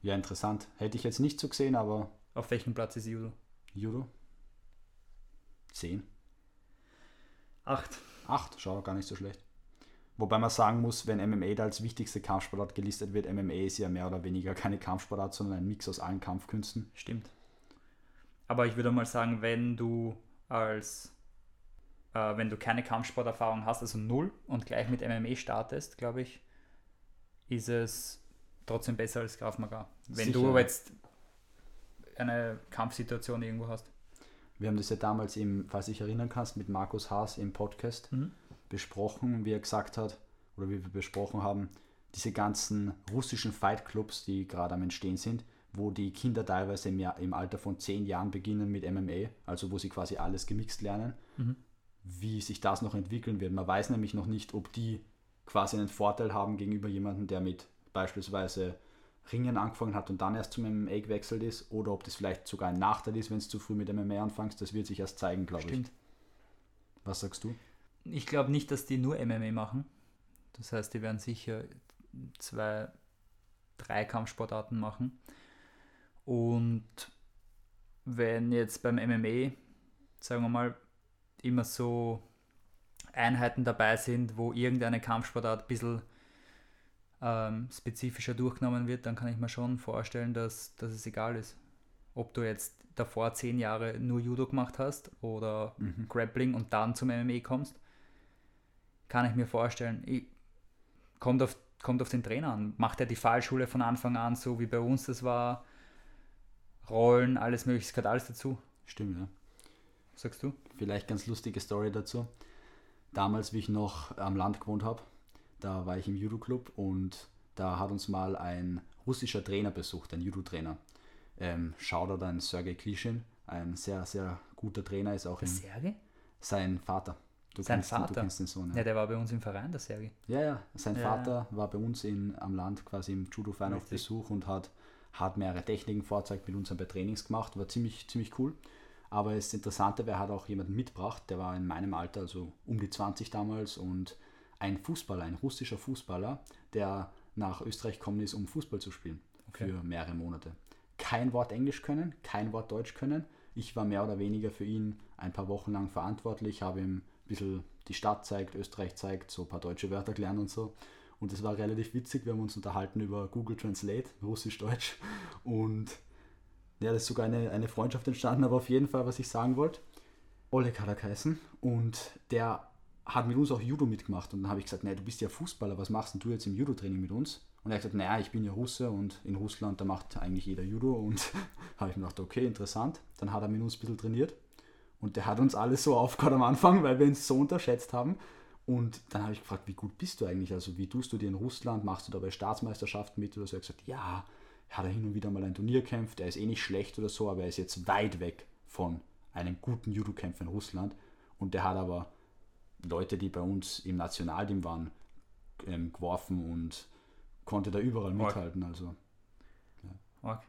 Ja, 0.03 0.15
interessant. 0.15 0.69
Hätte 0.77 0.97
ich 0.97 1.05
jetzt 1.05 1.21
nicht 1.21 1.41
so 1.41 1.49
gesehen, 1.49 1.75
aber 1.75 2.11
Auf 2.35 2.51
welchem 2.51 2.75
Platz 2.75 2.97
ist 2.97 3.07
Judo? 3.07 3.33
Judo? 3.73 4.09
10. 5.73 6.03
8. 7.65 7.99
8, 8.27 8.61
schau, 8.61 8.83
gar 8.83 8.95
nicht 8.95 9.09
so 9.09 9.17
schlecht. 9.17 9.43
Wobei 10.17 10.39
man 10.39 10.51
sagen 10.51 10.81
muss, 10.81 11.07
wenn 11.07 11.19
MMA 11.29 11.55
da 11.55 11.65
als 11.65 11.83
wichtigste 11.83 12.21
Kampfsportart 12.21 12.75
gelistet 12.75 13.13
wird, 13.15 13.33
MMA 13.33 13.55
ist 13.55 13.79
ja 13.79 13.89
mehr 13.89 14.07
oder 14.07 14.23
weniger 14.23 14.55
keine 14.55 14.79
Kampfsportart, 14.79 15.35
sondern 15.35 15.59
ein 15.59 15.67
Mix 15.67 15.89
aus 15.89 15.99
allen 15.99 16.21
Kampfkünsten. 16.21 16.91
Stimmt. 16.95 17.31
Aber 18.47 18.67
ich 18.67 18.77
würde 18.77 18.93
mal 18.93 19.07
sagen, 19.07 19.43
wenn 19.43 19.77
du 19.77 20.17
als 20.49 21.14
äh, 22.15 22.37
wenn 22.37 22.49
du 22.51 22.57
keine 22.57 22.83
Kampfsporterfahrung 22.83 23.65
hast, 23.67 23.83
also 23.83 23.99
null 23.99 24.31
und 24.47 24.67
gleich 24.67 24.89
mit 24.89 25.01
MMA 25.03 25.37
startest, 25.37 25.99
glaube 25.99 26.23
ich, 26.23 26.41
ist 27.49 27.69
es 27.69 28.23
trotzdem 28.67 28.97
besser 28.97 29.21
als 29.21 29.37
Krav 29.37 29.59
Maga. 29.59 29.89
Wenn 30.09 30.27
Sicher. 30.33 30.33
du 30.53 30.59
jetzt 30.59 30.93
eine 32.17 32.59
Kampfsituation 32.71 33.43
irgendwo 33.43 33.69
hast. 33.69 33.91
Wir 34.59 34.69
haben 34.69 34.77
das 34.77 34.89
ja 34.89 34.97
damals, 34.97 35.37
im, 35.37 35.67
falls 35.69 35.87
du 35.87 35.93
dich 35.93 36.01
erinnern 36.01 36.29
kannst, 36.29 36.57
mit 36.57 36.69
Markus 36.69 37.11
Haas 37.11 37.39
im 37.39 37.53
Podcast 37.53 38.13
Mhm. 38.13 38.33
besprochen, 38.69 39.45
wie 39.45 39.53
er 39.53 39.59
gesagt 39.61 39.99
hat, 39.99 40.19
oder 40.57 40.69
wie 40.69 40.83
wir 40.83 40.91
besprochen 40.91 41.43
haben, 41.43 41.69
diese 42.15 42.31
ganzen 42.31 42.95
russischen 43.13 43.53
Fightclubs, 43.53 44.25
die 44.25 44.47
gerade 44.47 44.75
am 44.75 44.83
Entstehen 44.83 45.17
sind, 45.17 45.45
wo 45.73 45.91
die 45.91 46.13
Kinder 46.13 46.47
teilweise 46.47 46.89
im, 46.91 47.01
Jahr, 47.01 47.19
im 47.19 47.35
Alter 47.35 47.59
von 47.59 47.81
10 47.81 48.07
Jahren 48.07 48.31
beginnen 48.31 48.71
mit 48.71 48.85
MMA, 48.89 49.31
also 49.45 49.73
wo 49.73 49.79
sie 49.79 49.89
quasi 49.89 50.17
alles 50.17 50.47
gemixt 50.47 50.83
lernen, 50.83 51.15
Mhm. 51.37 51.57
Wie 52.05 52.41
sich 52.41 52.61
das 52.61 52.83
noch 52.83 52.95
entwickeln 52.95 53.41
wird. 53.41 53.53
Man 53.53 53.67
weiß 53.67 53.91
nämlich 53.91 54.15
noch 54.15 54.27
nicht, 54.27 54.55
ob 54.55 54.73
die 54.73 55.01
quasi 55.47 55.77
einen 55.77 55.89
Vorteil 55.89 56.33
haben 56.33 56.57
gegenüber 56.57 56.89
jemandem, 56.89 57.27
der 57.27 57.41
mit 57.41 57.67
beispielsweise 57.93 58.77
Ringen 59.33 59.57
angefangen 59.57 59.95
hat 59.95 60.11
und 60.11 60.21
dann 60.21 60.35
erst 60.35 60.53
zum 60.53 60.65
MMA 60.65 61.01
gewechselt 61.01 61.43
ist, 61.43 61.71
oder 61.73 61.93
ob 61.93 62.05
das 62.05 62.15
vielleicht 62.15 62.47
sogar 62.47 62.69
ein 62.69 62.79
Nachteil 62.79 63.17
ist, 63.17 63.31
wenn 63.31 63.39
es 63.39 63.49
zu 63.49 63.59
früh 63.59 63.75
mit 63.75 63.93
MMA 63.93 64.23
anfängst. 64.23 64.61
Das 64.61 64.75
wird 64.75 64.87
sich 64.87 65.01
erst 65.01 65.19
zeigen, 65.19 65.47
glaube 65.47 65.65
ich. 65.65 65.71
Stimmt. 65.71 65.91
Was 67.05 67.21
sagst 67.21 67.45
du? 67.45 67.55
Ich 68.05 68.27
glaube 68.27 68.53
nicht, 68.53 68.71
dass 68.71 68.85
die 68.85 68.99
nur 68.99 69.19
MMA 69.25 69.53
machen. 69.53 69.87
Das 70.55 70.73
heißt, 70.73 70.93
die 70.93 71.03
werden 71.03 71.19
sicher 71.19 71.65
zwei, 72.39 72.89
drei 73.79 74.05
Kampfsportarten 74.05 74.79
machen. 74.79 75.19
Und 76.27 76.85
wenn 78.05 78.53
jetzt 78.53 78.83
beim 78.83 78.97
MMA, 78.97 79.53
sagen 80.21 80.43
wir 80.43 80.49
mal, 80.49 80.77
immer 81.45 81.65
so 81.65 82.23
Einheiten 83.13 83.65
dabei 83.65 83.97
sind, 83.97 84.37
wo 84.37 84.53
irgendeine 84.53 85.01
Kampfsportart 85.01 85.63
ein 85.63 85.69
bisschen 85.69 86.03
ähm, 87.23 87.69
spezifischer 87.73 88.35
durchgenommen 88.35 88.87
wird, 88.87 89.07
dann 89.07 89.17
kann 89.17 89.29
ich 89.29 89.37
mir 89.39 89.49
schon 89.49 89.79
vorstellen, 89.79 90.35
dass, 90.35 90.75
dass 90.77 90.93
es 90.93 91.07
egal 91.07 91.37
ist. 91.37 91.57
Ob 92.15 92.35
du 92.35 92.43
jetzt 92.43 92.77
davor 92.95 93.35
zehn 93.35 93.59
Jahre 93.59 93.99
nur 93.99 94.21
Judo 94.21 94.47
gemacht 94.47 94.79
hast 94.79 95.11
oder 95.21 95.75
Mhm. 95.79 96.07
Grappling 96.09 96.55
und 96.55 96.73
dann 96.73 96.95
zum 96.95 97.09
MMA 97.09 97.41
kommst, 97.41 97.81
kann 99.09 99.27
ich 99.27 99.35
mir 99.35 99.47
vorstellen. 99.47 100.03
Ich, 100.07 100.25
kommt, 101.21 101.43
auf, 101.43 101.57
kommt 101.83 102.03
auf 102.03 102.09
den 102.09 102.23
Trainer 102.23 102.53
an. 102.53 102.75
Macht 102.77 103.01
er 103.01 103.07
die 103.07 103.17
Fallschule 103.17 103.67
von 103.67 103.83
Anfang 103.83 104.17
an, 104.17 104.37
so 104.37 104.61
wie 104.61 104.67
bei 104.67 104.81
uns 104.81 105.05
das 105.07 105.23
war? 105.23 105.65
Rollen, 106.89 107.37
alles 107.37 107.67
mögliche, 107.67 107.91
gehört 107.93 108.07
alles 108.07 108.27
dazu. 108.27 108.59
Stimmt, 108.87 109.19
ja. 109.19 109.29
Sagst 110.17 110.43
du? 110.43 110.53
Vielleicht 110.77 111.09
ganz 111.09 111.27
lustige 111.27 111.61
Story 111.61 111.91
dazu. 111.91 112.27
Damals, 113.13 113.53
wie 113.53 113.59
ich 113.59 113.69
noch 113.69 114.17
am 114.19 114.37
Land 114.37 114.61
gewohnt 114.61 114.83
habe, 114.83 115.03
da 115.61 115.87
war 115.87 115.99
ich 115.99 116.09
im 116.09 116.17
Judo-Club 116.17 116.73
und 116.77 117.29
da 117.55 117.79
hat 117.79 117.91
uns 117.91 118.09
mal 118.09 118.37
ein 118.37 118.81
russischer 119.07 119.43
Trainer 119.45 119.71
besucht, 119.71 120.13
ein 120.15 120.21
Judo-Trainer. 120.21 120.77
Ähm, 121.39 121.75
Shoutout 121.79 122.25
an 122.25 122.41
Sergei 122.41 122.75
Klischin, 122.75 123.25
ein 123.47 123.77
sehr, 123.77 124.05
sehr 124.07 124.39
guter 124.57 124.85
Trainer, 124.85 125.15
ist 125.15 125.27
auch 125.27 125.41
Der 125.41 125.49
in, 125.49 125.55
Sergei? 125.55 125.95
sein 126.41 126.79
Vater. 126.79 127.17
Du 127.55 127.63
Sein 127.63 127.77
kennst, 127.79 127.93
ihn, 127.93 127.97
Vater? 127.99 128.15
Du 128.15 128.21
kennst 128.21 128.41
den 128.41 128.47
Sohn, 128.49 128.73
Ja, 128.75 128.83
der 128.83 128.97
war 128.97 129.07
bei 129.07 129.17
uns 129.17 129.31
im 129.31 129.41
Verein, 129.41 129.71
der 129.71 129.81
Sergei. 129.81 130.11
Ja, 130.27 130.41
ja, 130.41 130.63
sein 130.75 130.97
Ja. 130.97 131.03
Vater 131.03 131.47
war 131.51 131.71
bei 131.71 131.79
uns 131.79 132.03
in, 132.05 132.35
am 132.41 132.55
Land 132.57 132.85
quasi 132.85 133.13
im 133.13 133.29
Judo-Verein 133.33 133.75
auf. 133.75 133.89
Besuch 133.89 134.31
und 134.31 134.47
hat, 134.49 134.71
hat 135.13 135.37
mehrere 135.37 135.65
Techniken 135.65 136.03
vorzeigt, 136.03 136.49
mit 136.49 136.57
uns 136.57 136.71
ein 136.73 136.77
paar 136.77 136.89
Trainings 136.89 137.25
gemacht, 137.25 137.57
war 137.57 137.69
ziemlich, 137.69 138.09
ziemlich 138.09 138.37
cool. 138.39 138.55
Aber 139.15 139.37
das 139.37 139.55
Interessante 139.55 140.05
war, 140.09 140.15
er 140.15 140.19
hat 140.19 140.31
auch 140.31 140.49
jemanden 140.49 140.75
mitgebracht, 140.75 141.23
der 141.29 141.39
war 141.39 141.57
in 141.57 141.69
meinem 141.69 141.95
Alter, 141.95 142.23
also 142.23 142.51
um 142.67 142.81
die 142.81 142.91
20 142.91 143.31
damals 143.31 143.79
und 143.79 144.17
ein 144.59 144.77
Fußballer, 144.77 145.23
ein 145.23 145.37
russischer 145.37 145.79
Fußballer, 145.79 146.43
der 146.73 147.13
nach 147.37 147.61
Österreich 147.61 148.01
gekommen 148.01 148.19
ist, 148.19 148.35
um 148.35 148.49
Fußball 148.49 148.81
zu 148.81 148.91
spielen 148.91 149.21
Okay. 149.51 149.69
für 149.69 149.85
mehrere 149.85 150.15
Monate. 150.15 150.51
Kein 150.99 151.33
Wort 151.33 151.53
Englisch 151.53 151.83
können, 151.83 152.17
kein 152.25 152.53
Wort 152.53 152.73
Deutsch 152.73 152.95
können. 152.95 153.25
Ich 153.55 153.77
war 153.77 153.85
mehr 153.85 154.03
oder 154.03 154.19
weniger 154.19 154.51
für 154.51 154.65
ihn 154.65 154.99
ein 155.17 155.33
paar 155.33 155.47
Wochen 155.47 155.71
lang 155.71 155.91
verantwortlich, 155.91 156.63
habe 156.63 156.81
ihm 156.81 156.97
ein 156.97 157.03
bisschen 157.29 157.63
die 157.87 157.95
Stadt 157.95 158.27
zeigt, 158.27 158.57
Österreich 158.57 158.97
zeigt, 158.97 159.31
so 159.31 159.43
ein 159.43 159.49
paar 159.49 159.61
deutsche 159.61 159.91
Wörter 159.91 160.13
gelernt 160.13 160.41
und 160.41 160.51
so. 160.51 160.75
Und 161.21 161.31
das 161.31 161.45
war 161.45 161.57
relativ 161.57 161.95
witzig. 161.95 162.25
Wir 162.25 162.33
haben 162.33 162.41
uns 162.41 162.57
unterhalten 162.57 163.01
über 163.01 163.29
Google 163.29 163.57
Translate, 163.57 164.11
Russisch-Deutsch. 164.25 164.97
Und 165.45 166.01
ja, 166.81 166.91
da 166.91 166.97
ist 166.97 167.07
sogar 167.07 167.27
eine, 167.27 167.51
eine 167.51 167.69
Freundschaft 167.69 168.07
entstanden, 168.07 168.45
aber 168.45 168.57
auf 168.57 168.69
jeden 168.69 168.89
Fall, 168.89 169.07
was 169.07 169.19
ich 169.19 169.29
sagen 169.29 169.57
wollte, 169.57 169.81
Oleg 170.51 170.79
hat 170.81 170.89
er 170.89 170.95
geheißen 170.95 171.39
und 171.61 172.13
der 172.31 172.69
hat 173.07 173.27
mit 173.27 173.37
uns 173.37 173.51
auch 173.51 173.61
Judo 173.61 173.87
mitgemacht. 173.87 174.33
Und 174.33 174.43
dann 174.43 174.51
habe 174.51 174.61
ich 174.61 174.67
gesagt, 174.67 174.85
nee, 174.85 174.95
du 174.95 175.03
bist 175.03 175.21
ja 175.21 175.29
Fußballer, 175.29 175.77
was 175.79 175.91
machst 175.91 176.15
denn 176.15 176.21
du 176.21 176.31
jetzt 176.31 176.47
im 176.47 176.55
Judo-Training 176.55 177.01
mit 177.01 177.11
uns? 177.11 177.43
Und 177.63 177.71
er 177.71 177.77
hat 177.77 177.83
gesagt, 177.83 177.95
naja, 177.95 178.19
ich 178.19 178.31
bin 178.31 178.45
ja 178.45 178.53
Russe 178.53 178.91
und 178.91 179.21
in 179.25 179.37
Russland, 179.37 179.81
da 179.81 179.85
macht 179.85 180.17
eigentlich 180.19 180.47
jeder 180.47 180.63
Judo. 180.63 180.93
Und 180.93 181.33
habe 181.79 181.91
ich 181.91 181.97
mir 181.97 182.03
gedacht, 182.03 182.21
okay, 182.21 182.47
interessant. 182.47 183.01
Dann 183.19 183.33
hat 183.33 183.43
er 183.43 183.49
mit 183.49 183.63
uns 183.63 183.77
ein 183.77 183.81
bisschen 183.81 183.99
trainiert. 183.99 184.35
Und 185.01 185.17
der 185.17 185.27
hat 185.27 185.41
uns 185.41 185.55
alles 185.55 185.83
so 185.83 185.97
aufgehört 185.97 186.35
am 186.35 186.43
Anfang, 186.43 186.83
weil 186.83 186.99
wir 186.99 187.07
ihn 187.07 187.15
so 187.15 187.37
unterschätzt 187.37 187.93
haben. 187.93 188.17
Und 188.67 189.01
dann 189.11 189.23
habe 189.23 189.33
ich 189.33 189.41
gefragt, 189.41 189.67
wie 189.67 189.75
gut 189.75 189.99
bist 189.99 190.21
du 190.21 190.27
eigentlich? 190.27 190.53
Also 190.53 190.79
wie 190.79 190.89
tust 190.89 191.13
du 191.13 191.19
dir 191.19 191.29
in 191.29 191.35
Russland? 191.35 191.85
Machst 191.85 192.09
du 192.09 192.13
da 192.13 192.19
bei 192.19 192.31
Staatsmeisterschaften 192.31 193.21
mit 193.23 193.37
oder 193.37 193.47
so? 193.47 193.57
Er 193.57 193.59
hat 193.59 193.67
gesagt, 193.67 193.83
ja, 193.87 194.25
er 194.75 194.79
hat 194.79 194.87
hin 194.87 195.05
und 195.05 195.15
wieder 195.15 195.31
mal 195.31 195.45
ein 195.45 195.55
Turnier 195.55 195.83
gekämpft. 195.83 196.19
Er 196.21 196.27
ist 196.27 196.37
eh 196.37 196.47
nicht 196.47 196.63
schlecht 196.63 196.99
oder 196.99 197.09
so, 197.09 197.31
aber 197.31 197.43
er 197.43 197.49
ist 197.49 197.59
jetzt 197.59 197.87
weit 197.87 198.19
weg 198.19 198.45
von 198.67 199.01
einem 199.33 199.57
guten 199.61 199.93
Judo-Kämpfer 199.93 200.43
in 200.43 200.49
Russland. 200.49 200.97
Und 201.39 201.55
der 201.55 201.63
hat 201.63 201.77
aber 201.77 202.11
Leute, 202.85 203.17
die 203.17 203.29
bei 203.29 203.41
uns 203.41 203.79
im 203.81 203.97
Nationalteam 203.97 204.65
waren, 204.65 204.91
ähm, 205.67 205.93
geworfen 205.93 206.51
und 206.51 206.89
konnte 207.45 207.71
da 207.71 207.79
überall 207.79 208.11
Arg. 208.13 208.17
mithalten. 208.37 208.65
Also 208.65 208.95
Arg. 210.23 210.43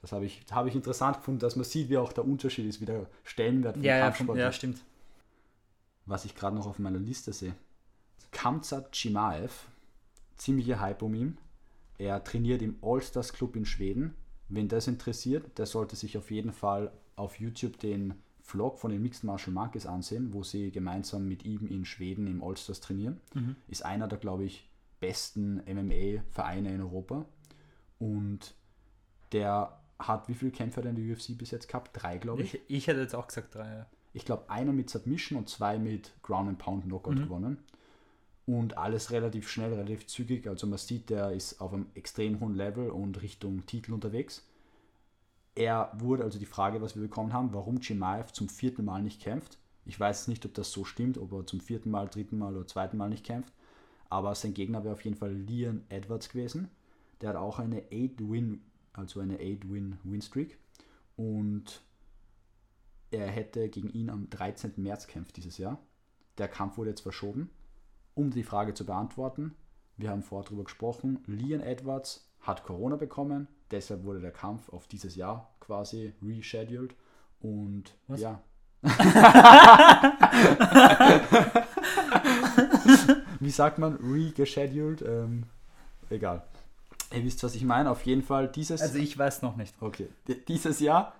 das 0.00 0.12
habe 0.12 0.26
ich, 0.26 0.44
habe 0.52 0.68
ich 0.68 0.74
interessant 0.76 1.16
gefunden, 1.18 1.40
dass 1.40 1.56
man 1.56 1.64
sieht, 1.64 1.88
wie 1.88 1.98
auch 1.98 2.12
der 2.12 2.24
Unterschied 2.24 2.66
ist, 2.66 2.80
wie 2.80 2.86
der 2.86 3.06
Stellenwert 3.24 3.74
von 3.76 3.84
Ja, 3.84 3.96
ja, 3.96 4.04
Kampfsport 4.04 4.38
ja, 4.38 4.48
ist. 4.48 4.56
stimmt. 4.56 4.84
was 6.06 6.24
ich 6.24 6.34
gerade 6.36 6.54
noch 6.54 6.66
auf 6.66 6.78
meiner 6.78 6.98
Liste 6.98 7.32
sehe. 7.32 7.54
Kamzat 8.30 8.94
Chimaev, 8.94 9.66
ziemlicher 10.36 10.78
Hype 10.80 11.02
um 11.02 11.14
ihn. 11.14 11.38
Er 11.98 12.22
trainiert 12.24 12.62
im 12.62 12.76
All-Stars 12.82 13.32
Club 13.32 13.56
in 13.56 13.64
Schweden. 13.64 14.14
Wen 14.48 14.68
das 14.68 14.88
interessiert, 14.88 15.58
der 15.58 15.66
sollte 15.66 15.96
sich 15.96 16.18
auf 16.18 16.30
jeden 16.30 16.52
Fall 16.52 16.92
auf 17.16 17.38
YouTube 17.38 17.78
den 17.78 18.14
Vlog 18.42 18.78
von 18.78 18.90
den 18.90 19.02
Mixed 19.02 19.24
Martial 19.24 19.54
Monkeys 19.54 19.86
ansehen, 19.86 20.34
wo 20.34 20.42
sie 20.42 20.70
gemeinsam 20.70 21.26
mit 21.26 21.44
ihm 21.44 21.66
in 21.66 21.84
Schweden 21.84 22.26
im 22.26 22.42
All-Stars 22.42 22.80
trainieren. 22.80 23.20
Ist 23.68 23.84
einer 23.84 24.06
der, 24.06 24.18
glaube 24.18 24.44
ich, 24.44 24.68
besten 25.00 25.62
MMA-Vereine 25.66 26.74
in 26.74 26.80
Europa. 26.80 27.24
Und 27.98 28.54
der 29.32 29.80
hat, 29.98 30.28
wie 30.28 30.34
viele 30.34 30.50
Kämpfer 30.50 30.78
hat 30.78 30.86
er 30.86 30.90
in 30.90 30.96
der 30.96 31.14
UFC 31.14 31.36
bis 31.38 31.50
jetzt 31.50 31.68
gehabt? 31.68 31.90
Drei, 31.94 32.18
glaube 32.18 32.42
ich. 32.42 32.54
Ich, 32.54 32.62
ich 32.68 32.86
hätte 32.86 33.00
jetzt 33.00 33.14
auch 33.14 33.26
gesagt 33.26 33.54
drei. 33.54 33.68
Ja. 33.68 33.86
Ich 34.12 34.24
glaube, 34.24 34.48
einer 34.48 34.72
mit 34.72 34.90
Submission 34.90 35.38
und 35.38 35.48
zwei 35.48 35.78
mit 35.78 36.12
Ground 36.22 36.48
and 36.48 36.58
Pound 36.58 36.84
Knockout 36.84 37.16
gewonnen. 37.16 37.58
Und 38.46 38.76
alles 38.76 39.10
relativ 39.10 39.48
schnell, 39.48 39.72
relativ 39.72 40.06
zügig. 40.06 40.46
Also 40.46 40.66
man 40.66 40.78
sieht, 40.78 41.08
der 41.08 41.32
ist 41.32 41.60
auf 41.60 41.72
einem 41.72 41.86
extrem 41.94 42.40
hohen 42.40 42.54
Level 42.54 42.90
und 42.90 43.22
Richtung 43.22 43.64
Titel 43.64 43.92
unterwegs. 43.92 44.46
Er 45.54 45.92
wurde, 45.98 46.24
also 46.24 46.38
die 46.38 46.46
Frage, 46.46 46.82
was 46.82 46.94
wir 46.94 47.02
bekommen 47.02 47.32
haben, 47.32 47.54
warum 47.54 47.80
Chimaev 47.80 48.32
zum 48.32 48.48
vierten 48.48 48.84
Mal 48.84 49.02
nicht 49.02 49.22
kämpft. 49.22 49.58
Ich 49.86 49.98
weiß 49.98 50.28
nicht, 50.28 50.44
ob 50.44 50.54
das 50.54 50.72
so 50.72 50.84
stimmt, 50.84 51.16
ob 51.16 51.32
er 51.32 51.46
zum 51.46 51.60
vierten 51.60 51.90
Mal, 51.90 52.08
dritten 52.08 52.38
Mal 52.38 52.54
oder 52.54 52.66
zweiten 52.66 52.96
Mal 52.96 53.08
nicht 53.08 53.24
kämpft. 53.24 53.52
Aber 54.10 54.34
sein 54.34 54.54
Gegner 54.54 54.84
wäre 54.84 54.94
auf 54.94 55.04
jeden 55.04 55.16
Fall 55.16 55.32
Leon 55.32 55.84
Edwards 55.88 56.28
gewesen. 56.28 56.70
Der 57.20 57.30
hat 57.30 57.36
auch 57.36 57.58
eine 57.58 57.80
8-Win, 57.82 58.62
also 58.92 59.20
eine 59.20 59.38
8-Win-Win-Streak. 59.38 60.58
Und 61.16 61.82
er 63.10 63.28
hätte 63.28 63.68
gegen 63.68 63.90
ihn 63.90 64.10
am 64.10 64.28
13. 64.30 64.72
März 64.76 65.06
kämpft 65.06 65.36
dieses 65.36 65.58
Jahr. 65.58 65.78
Der 66.38 66.48
Kampf 66.48 66.76
wurde 66.76 66.90
jetzt 66.90 67.02
verschoben. 67.02 67.50
Um 68.14 68.30
die 68.30 68.44
Frage 68.44 68.74
zu 68.74 68.86
beantworten, 68.86 69.54
wir 69.96 70.10
haben 70.10 70.22
vorher 70.22 70.44
darüber 70.44 70.64
gesprochen, 70.64 71.22
Leon 71.26 71.60
Edwards 71.60 72.28
hat 72.40 72.64
Corona 72.64 72.96
bekommen, 72.96 73.48
deshalb 73.70 74.04
wurde 74.04 74.20
der 74.20 74.32
Kampf 74.32 74.68
auf 74.68 74.86
dieses 74.86 75.16
Jahr 75.16 75.54
quasi 75.60 76.12
rescheduled. 76.22 76.94
Und 77.40 77.94
Was? 78.06 78.20
ja. 78.20 78.40
Wie 83.40 83.50
sagt 83.50 83.78
man? 83.78 83.96
Regescheduled? 83.96 85.02
Ähm, 85.02 85.44
egal. 86.10 86.42
Ihr 87.12 87.24
wisst, 87.24 87.42
was 87.44 87.54
ich 87.54 87.64
meine. 87.64 87.90
Auf 87.90 88.04
jeden 88.06 88.22
Fall 88.22 88.48
dieses. 88.48 88.80
Also 88.82 88.98
ich 88.98 89.16
weiß 89.16 89.42
noch 89.42 89.56
nicht. 89.56 89.74
Okay. 89.80 90.08
Dieses 90.48 90.80
Jahr 90.80 91.14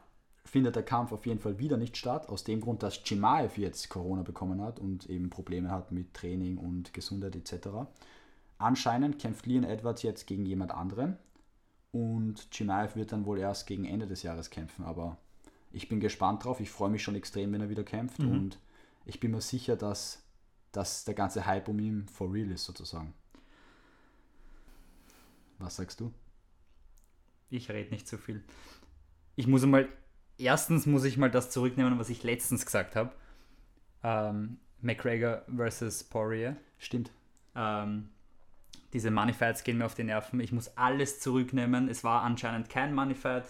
findet 0.45 0.77
der 0.77 0.83
Kampf 0.83 1.13
auf 1.13 1.27
jeden 1.27 1.41
Fall 1.41 1.59
wieder 1.59 1.77
nicht 1.77 1.97
statt, 1.97 2.29
aus 2.29 2.45
dem 2.45 2.61
Grund, 2.61 2.83
dass 2.83 3.03
Chimaev 3.03 3.59
jetzt 3.59 3.89
Corona 3.89 4.23
bekommen 4.23 4.61
hat 4.61 4.79
und 4.79 5.09
eben 5.09 5.31
Probleme 5.31 5.71
hat 5.71 5.91
mit 5.91 6.15
Training 6.15 6.59
und 6.59 6.93
Gesundheit 6.93 7.35
etc. 7.35 7.69
Anscheinend 8.59 9.19
kämpft 9.19 9.47
Leon 9.47 9.65
Edwards 9.65 10.03
jetzt 10.03 10.27
gegen 10.27 10.47
jemand 10.47 10.73
anderen 10.73 11.17
und 11.93 12.49
Chimaev 12.51 12.95
wird 12.95 13.13
dann 13.13 13.25
wohl 13.25 13.39
erst 13.39 13.67
gegen 13.67 13.85
Ende 13.85 14.07
des 14.07 14.23
Jahres 14.23 14.51
kämpfen, 14.51 14.85
aber 14.85 15.17
ich 15.73 15.89
bin 15.89 15.99
gespannt 15.99 16.45
drauf. 16.45 16.61
Ich 16.61 16.71
freue 16.71 16.91
mich 16.91 17.03
schon 17.03 17.17
extrem, 17.17 17.53
wenn 17.53 17.61
er 17.61 17.69
wieder 17.69 17.85
kämpft 17.85 18.21
und 18.21 18.59
ich 19.07 19.21
bin 19.21 19.33
mir 19.33 19.41
sicher, 19.41 19.77
dass, 19.77 20.23
dass 20.73 21.05
der 21.05 21.15
ganze 21.15 21.47
Hype 21.47 21.69
um 21.69 21.79
ihn 21.79 22.07
for 22.09 22.33
real 22.33 22.51
ist 22.51 22.65
sozusagen. 22.65 23.13
Was 25.59 25.77
sagst 25.77 26.01
du? 26.01 26.13
Ich 27.51 27.71
rede 27.71 27.91
nicht 27.91 28.09
so 28.09 28.17
viel. 28.17 28.43
Ich 29.37 29.47
muss 29.47 29.65
mal, 29.67 29.89
erstens 30.39 30.87
muss 30.87 31.05
ich 31.05 31.17
mal 31.17 31.31
das 31.31 31.51
zurücknehmen, 31.51 31.99
was 31.99 32.11
ich 32.11 32.23
letztens 32.23 32.65
gesagt 32.65 32.97
habe. 32.97 33.13
Ähm, 34.03 34.59
McGregor 34.81 35.43
versus 35.55 36.05
Poirier. 36.05 36.57
Stimmt. 36.79 37.11
Ähm, 37.55 38.11
diese 38.93 39.11
Moneyfights 39.11 39.65
gehen 39.65 39.79
mir 39.79 39.87
auf 39.87 39.95
die 39.95 40.05
Nerven. 40.05 40.41
Ich 40.41 40.53
muss 40.53 40.77
alles 40.77 41.21
zurücknehmen. 41.21 41.89
Es 41.89 42.05
war 42.05 42.23
anscheinend 42.23 42.69
kein 42.69 42.95
Moneyfight 42.95 43.45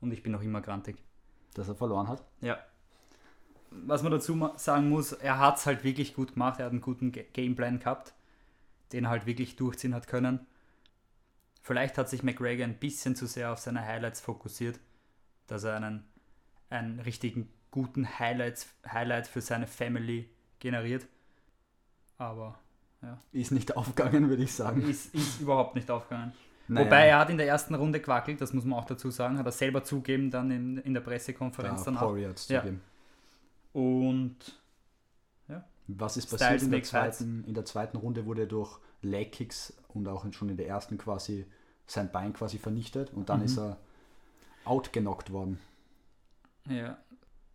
und 0.00 0.12
ich 0.12 0.22
bin 0.22 0.32
noch 0.32 0.42
immer 0.42 0.60
grantig. 0.60 0.96
Dass 1.54 1.68
er 1.68 1.74
verloren 1.74 2.08
hat. 2.08 2.24
Ja. 2.40 2.58
Was 3.70 4.02
man 4.02 4.12
dazu 4.12 4.50
sagen 4.56 4.88
muss, 4.88 5.12
er 5.12 5.38
hat 5.38 5.56
es 5.58 5.66
halt 5.66 5.82
wirklich 5.82 6.14
gut 6.14 6.34
gemacht. 6.34 6.60
Er 6.60 6.66
hat 6.66 6.72
einen 6.72 6.80
guten 6.80 7.10
Ga- 7.10 7.24
Gameplan 7.32 7.80
gehabt, 7.80 8.14
den 8.92 9.04
er 9.04 9.10
halt 9.10 9.26
wirklich 9.26 9.56
durchziehen 9.56 9.94
hat 9.94 10.06
können. 10.06 10.46
Vielleicht 11.62 11.96
hat 11.96 12.08
sich 12.08 12.22
McGregor 12.22 12.64
ein 12.64 12.78
bisschen 12.78 13.16
zu 13.16 13.26
sehr 13.26 13.50
auf 13.52 13.58
seine 13.58 13.84
Highlights 13.84 14.20
fokussiert, 14.20 14.78
dass 15.46 15.64
er 15.64 15.76
einen, 15.76 16.04
einen 16.70 17.00
richtigen 17.00 17.48
guten 17.70 18.18
Highlights, 18.18 18.68
Highlight 18.86 19.26
für 19.26 19.40
seine 19.40 19.66
Family 19.66 20.28
generiert. 20.60 21.06
Aber 22.18 22.58
Ist 23.32 23.50
nicht 23.52 23.76
aufgegangen, 23.76 24.28
würde 24.28 24.42
ich 24.44 24.52
sagen. 24.54 24.82
ist, 24.88 25.14
ist 25.14 25.40
überhaupt 25.40 25.74
nicht 25.74 25.90
aufgegangen. 25.90 26.32
Naja, 26.66 26.86
Wobei 26.86 27.06
er 27.08 27.18
hat 27.18 27.28
in 27.30 27.36
der 27.36 27.46
ersten 27.46 27.74
Runde 27.74 28.00
gewackelt, 28.00 28.40
das 28.40 28.52
muss 28.54 28.64
man 28.64 28.78
auch 28.78 28.86
dazu 28.86 29.10
sagen, 29.10 29.36
hat 29.38 29.44
er 29.44 29.52
selber 29.52 29.84
zugeben 29.84 30.30
dann 30.30 30.50
in, 30.50 30.78
in 30.78 30.94
der 30.94 31.02
Pressekonferenz 31.02 31.84
der 31.84 31.92
danach. 31.92 32.16
Hat's 32.28 32.48
Ja. 32.48 32.60
zugeben. 32.60 32.80
Und 33.74 34.36
Was 35.86 36.16
ist 36.16 36.28
Styles 36.28 36.40
passiert 36.40 36.62
in 36.62 36.70
der, 36.70 36.82
zweiten, 36.82 37.44
in 37.46 37.52
der 37.54 37.64
zweiten 37.66 37.96
Runde? 37.98 38.24
Wurde 38.24 38.42
er 38.42 38.46
durch 38.46 38.78
Leg 39.02 39.32
Kicks 39.32 39.74
und 39.88 40.08
auch 40.08 40.24
schon 40.32 40.48
in 40.48 40.56
der 40.56 40.66
ersten 40.68 40.96
quasi 40.96 41.44
sein 41.86 42.10
Bein 42.10 42.32
quasi 42.32 42.56
vernichtet 42.58 43.12
und 43.12 43.28
dann 43.28 43.40
Mhm. 43.40 43.44
ist 43.44 43.58
er 43.58 43.76
outgenockt 44.64 45.30
worden. 45.32 45.58
Ja, 46.68 46.98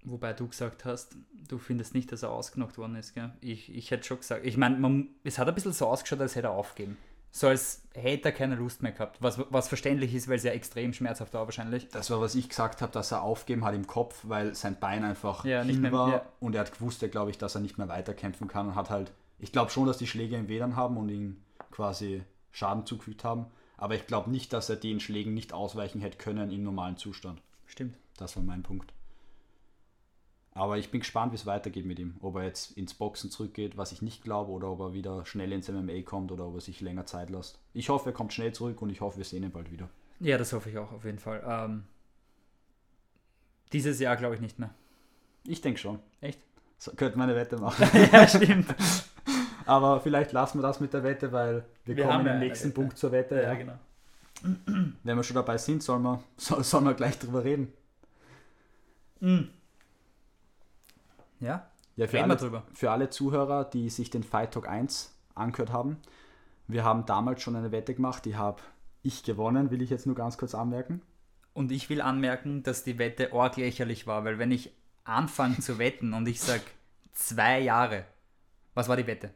Wobei 0.05 0.31
du 0.31 0.47
gesagt 0.47 0.85
hast, 0.85 1.17
du 1.49 1.57
findest 1.57 1.93
nicht, 1.93 2.09
dass 2.13 2.23
er 2.23 2.31
ausgenockt 2.31 2.77
worden 2.77 2.95
ist, 2.95 3.13
gell? 3.15 3.33
Ich, 3.41 3.73
ich 3.75 3.91
hätte 3.91 4.05
schon 4.07 4.17
gesagt, 4.19 4.45
ich 4.45 4.55
meine, 4.55 5.07
es 5.25 5.37
hat 5.37 5.49
ein 5.49 5.53
bisschen 5.53 5.73
so 5.73 5.87
ausgeschaut, 5.87 6.21
als 6.21 6.35
hätte 6.37 6.47
er 6.47 6.53
aufgeben. 6.53 6.97
So 7.31 7.47
als 7.47 7.83
hätte 7.93 8.29
er 8.29 8.31
keine 8.31 8.55
Lust 8.55 8.81
mehr 8.81 8.93
gehabt. 8.93 9.17
Was, 9.21 9.37
was 9.51 9.67
verständlich 9.67 10.15
ist, 10.15 10.29
weil 10.29 10.37
es 10.37 10.43
ja 10.43 10.51
extrem 10.51 10.93
schmerzhaft 10.93 11.33
war 11.33 11.45
wahrscheinlich. 11.45 11.89
Das 11.89 12.09
war, 12.09 12.21
was 12.21 12.33
ich 12.35 12.47
gesagt 12.47 12.81
habe, 12.81 12.93
dass 12.93 13.11
er 13.11 13.21
aufgeben 13.23 13.65
hat 13.65 13.75
im 13.75 13.87
Kopf, 13.87 14.21
weil 14.23 14.55
sein 14.55 14.79
Bein 14.79 15.03
einfach 15.03 15.43
Ja, 15.43 15.63
nicht 15.65 15.73
hin 15.75 15.81
mehr- 15.81 15.91
war 15.91 16.09
ja. 16.11 16.25
und 16.39 16.55
er 16.55 16.61
hat 16.61 16.71
gewusst, 16.73 17.01
glaube 17.11 17.29
ich, 17.29 17.37
dass 17.37 17.55
er 17.55 17.61
nicht 17.61 17.77
mehr 17.77 17.89
weiterkämpfen 17.89 18.47
kann 18.47 18.67
und 18.69 18.75
hat 18.75 18.89
halt, 18.89 19.11
ich 19.37 19.51
glaube 19.51 19.69
schon, 19.69 19.85
dass 19.85 19.97
die 19.97 20.07
Schläge 20.07 20.37
ihn 20.37 20.47
wedern 20.47 20.77
haben 20.77 20.95
und 20.95 21.09
ihn 21.09 21.43
quasi 21.71 22.23
Schaden 22.51 22.85
zugefügt 22.85 23.25
haben, 23.25 23.47
aber 23.77 23.95
ich 23.95 24.07
glaube 24.07 24.31
nicht, 24.31 24.53
dass 24.53 24.69
er 24.69 24.77
den 24.77 25.01
Schlägen 25.01 25.33
nicht 25.33 25.51
ausweichen 25.53 25.99
hätte 25.99 26.17
können 26.17 26.51
im 26.51 26.63
normalen 26.63 26.95
Zustand. 26.97 27.41
Stimmt. 27.67 27.97
Das 28.17 28.35
war 28.37 28.43
mein 28.43 28.63
Punkt. 28.63 28.93
Aber 30.59 30.77
ich 30.77 30.91
bin 30.91 30.99
gespannt, 30.99 31.31
wie 31.31 31.37
es 31.37 31.45
weitergeht 31.45 31.85
mit 31.85 31.99
ihm. 31.99 32.15
Ob 32.19 32.35
er 32.35 32.43
jetzt 32.43 32.75
ins 32.77 32.93
Boxen 32.93 33.31
zurückgeht, 33.31 33.77
was 33.77 33.93
ich 33.93 34.01
nicht 34.01 34.23
glaube, 34.23 34.51
oder 34.51 34.69
ob 34.69 34.81
er 34.81 34.93
wieder 34.93 35.25
schnell 35.25 35.53
ins 35.53 35.69
MMA 35.69 36.01
kommt 36.01 36.33
oder 36.33 36.45
ob 36.47 36.55
er 36.55 36.61
sich 36.61 36.81
länger 36.81 37.05
Zeit 37.05 37.29
lässt. 37.29 37.59
Ich 37.73 37.87
hoffe, 37.87 38.09
er 38.09 38.13
kommt 38.13 38.33
schnell 38.33 38.51
zurück 38.51 38.81
und 38.81 38.89
ich 38.89 38.99
hoffe, 38.99 39.17
wir 39.17 39.23
sehen 39.23 39.43
ihn 39.43 39.51
bald 39.51 39.71
wieder. 39.71 39.89
Ja, 40.19 40.37
das 40.37 40.51
hoffe 40.51 40.69
ich 40.69 40.77
auch 40.77 40.91
auf 40.91 41.05
jeden 41.05 41.19
Fall. 41.19 41.41
Ähm, 41.47 41.83
dieses 43.71 43.99
Jahr 44.01 44.17
glaube 44.17 44.35
ich 44.35 44.41
nicht 44.41 44.59
mehr. 44.59 44.71
Ich 45.47 45.61
denke 45.61 45.79
schon. 45.79 45.99
Echt? 46.19 46.41
So, 46.77 46.91
könnte 46.91 47.17
man 47.17 47.29
eine 47.29 47.37
Wette 47.39 47.57
machen. 47.61 47.87
ja, 48.11 48.27
stimmt. 48.27 48.67
Aber 49.65 50.01
vielleicht 50.01 50.33
lassen 50.33 50.57
wir 50.57 50.63
das 50.63 50.81
mit 50.81 50.93
der 50.93 51.03
Wette, 51.03 51.31
weil 51.31 51.63
wir, 51.85 51.95
Wir 51.95 52.05
kommen 52.05 52.21
im 52.21 52.25
ja 52.27 52.37
nächsten. 52.39 52.73
Punkt 52.73 52.97
zur 52.97 53.11
Wette. 53.13 53.41
Ja, 53.41 53.53
genau. 53.53 53.77
Wenn 54.41 55.15
wir 55.17 55.23
schon 55.23 55.35
dabei 55.35 55.57
sind, 55.57 55.83
sollen 55.83 56.03
wir, 56.03 56.21
soll, 56.35 56.63
sollen 56.65 56.83
wir 56.85 56.95
gleich 56.95 57.17
drüber 57.17 57.43
reden. 57.45 57.71
Ja, 61.39 61.69
Ja, 61.95 62.07
für 62.07 62.17
reden 62.17 62.31
alle, 62.31 62.39
drüber. 62.39 62.63
für 62.73 62.91
alle 62.91 63.09
Zuhörer, 63.09 63.65
die 63.65 63.89
sich 63.89 64.09
den 64.09 64.23
Fight 64.23 64.53
Talk 64.53 64.67
1 64.67 65.13
angehört 65.35 65.71
haben, 65.71 65.97
wir 66.67 66.83
haben 66.83 67.05
damals 67.05 67.41
schon 67.41 67.55
eine 67.55 67.71
Wette 67.71 67.95
gemacht, 67.95 68.25
die 68.25 68.35
habe 68.35 68.61
ich 69.01 69.23
gewonnen, 69.23 69.71
will 69.71 69.81
ich 69.81 69.89
jetzt 69.89 70.05
nur 70.05 70.15
ganz 70.15 70.37
kurz 70.37 70.53
anmerken. 70.53 71.01
Und 71.53 71.71
ich 71.71 71.89
will 71.89 72.01
anmerken, 72.01 72.63
dass 72.63 72.83
die 72.83 72.99
Wette 72.99 73.33
arg 73.33 73.57
lächerlich 73.57 74.05
war, 74.07 74.23
weil 74.23 74.37
wenn 74.37 74.51
ich 74.51 74.71
anfange 75.03 75.57
zu 75.59 75.79
wetten 75.79 76.13
und 76.13 76.27
ich 76.27 76.39
sage 76.41 76.63
zwei 77.11 77.59
Jahre, 77.59 78.05
was 78.75 78.87
war 78.87 78.97
die 78.97 79.07
Wette? 79.07 79.31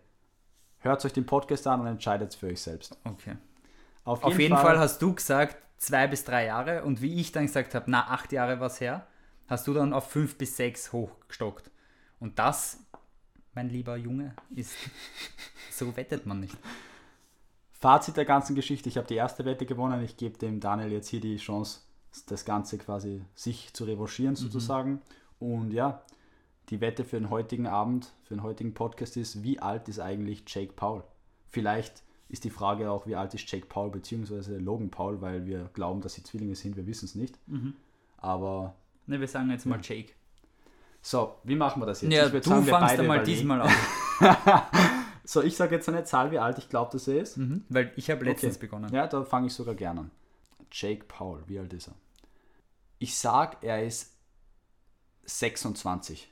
Hört 0.80 1.04
euch 1.06 1.14
den 1.14 1.26
Podcast 1.26 1.66
an 1.66 1.82
und 1.82 1.88
entscheidet 1.88 2.36
für 2.36 2.48
euch 2.48 2.62
selbst. 2.62 2.98
Okay. 3.04 3.38
Auf 4.04 4.24
Auf 4.24 4.38
jeden 4.38 4.58
Fall 4.58 4.78
hast 4.78 5.02
du 5.02 5.16
gesagt 5.16 5.58
zwei 5.78 6.08
bis 6.08 6.24
drei 6.24 6.46
Jahre 6.46 6.84
und 6.84 7.02
wie 7.02 7.20
ich 7.20 7.32
dann 7.32 7.46
gesagt 7.46 7.74
habe, 7.74 7.90
na 7.90 8.08
acht 8.10 8.32
Jahre 8.32 8.60
was 8.60 8.80
her, 8.80 9.08
hast 9.48 9.66
du 9.68 9.74
dann 9.74 9.94
auf 9.94 10.10
fünf 10.10 10.38
bis 10.38 10.56
sechs 10.56 10.92
hochgestockt. 10.94 11.72
Und 12.24 12.40
das, 12.40 12.80
mein 13.54 13.68
lieber 13.68 13.98
Junge, 13.98 14.34
ist 14.56 14.78
so 15.72 15.94
wettet 15.98 16.26
man 16.26 16.40
nicht. 16.40 16.58
Fazit 17.74 18.16
der 18.16 18.24
ganzen 18.24 18.56
Geschichte, 18.56 18.88
ich 18.88 18.96
habe 18.96 19.10
die 19.10 19.16
erste 19.16 19.44
Wette 19.44 19.66
gewonnen, 19.66 20.02
ich 20.02 20.16
gebe 20.16 20.38
dem 20.38 20.62
Daniel 20.62 20.94
jetzt 20.94 21.10
hier 21.10 21.20
die 21.20 21.36
Chance, 21.36 21.82
das 22.28 22.46
Ganze 22.46 22.78
quasi 22.78 23.26
sich 23.36 23.74
zu 23.74 23.84
revanchieren 23.84 24.38
sozusagen. 24.38 25.02
Und 25.38 25.72
ja, 25.72 26.02
die 26.70 26.80
Wette 26.80 27.04
für 27.04 27.20
den 27.20 27.30
heutigen 27.30 27.68
Abend, 27.68 28.14
für 28.24 28.36
den 28.36 28.44
heutigen 28.44 28.74
Podcast 28.74 29.18
ist, 29.18 29.44
wie 29.44 29.60
alt 29.60 29.90
ist 29.90 30.00
eigentlich 30.00 30.46
Jake 30.48 30.72
Paul? 30.72 31.04
Vielleicht 31.50 32.04
ist 32.30 32.46
die 32.46 32.52
Frage 32.52 32.90
auch, 32.90 33.06
wie 33.06 33.18
alt 33.18 33.34
ist 33.34 33.52
Jake 33.52 33.66
Paul 33.66 33.92
bzw. 33.92 34.60
Logan 34.60 34.90
Paul, 34.90 35.20
weil 35.20 35.46
wir 35.46 35.70
glauben, 35.74 36.00
dass 36.00 36.14
sie 36.14 36.24
Zwillinge 36.24 36.56
sind, 36.56 36.78
wir 36.78 36.88
wissen 36.88 37.04
es 37.04 37.16
nicht. 37.16 37.38
Aber 38.16 38.76
Ne, 39.06 39.20
wir 39.20 39.28
sagen 39.28 39.50
jetzt 39.50 39.66
mal 39.66 39.80
Jake. 39.84 40.14
So, 41.06 41.36
wie 41.44 41.56
machen 41.56 41.82
wir 41.82 41.86
das 41.86 42.02
jetzt? 42.02 42.12
Ja, 42.14 42.28
du 42.30 42.42
sagen, 42.42 42.66
fangst 42.66 42.98
einmal 42.98 43.18
überlegen. 43.18 43.38
diesmal 43.38 43.62
an. 43.62 43.72
So, 45.26 45.42
ich 45.42 45.56
sage 45.56 45.76
jetzt 45.76 45.88
eine 45.88 46.04
Zahl, 46.04 46.32
wie 46.32 46.40
alt 46.40 46.58
ich 46.58 46.68
glaube, 46.68 46.92
dass 46.92 47.08
er 47.08 47.22
ist. 47.22 47.38
Mhm, 47.38 47.64
weil 47.70 47.94
ich 47.96 48.10
habe 48.12 48.26
letztens 48.26 48.56
Okay. 48.58 48.66
begonnen. 48.66 48.94
Ja, 48.94 49.08
da 49.08 49.24
fange 49.24 49.48
ich 49.48 49.54
sogar 49.54 49.74
gerne 49.74 50.02
an. 50.02 50.12
Jake 50.70 51.06
Paul, 51.06 51.42
wie 51.48 51.60
alt 51.60 51.72
ist 51.72 51.88
er? 51.88 51.94
Ich 53.00 53.16
sag, 53.18 53.64
er 53.64 53.86
ist 53.86 54.12
26. 55.26 56.30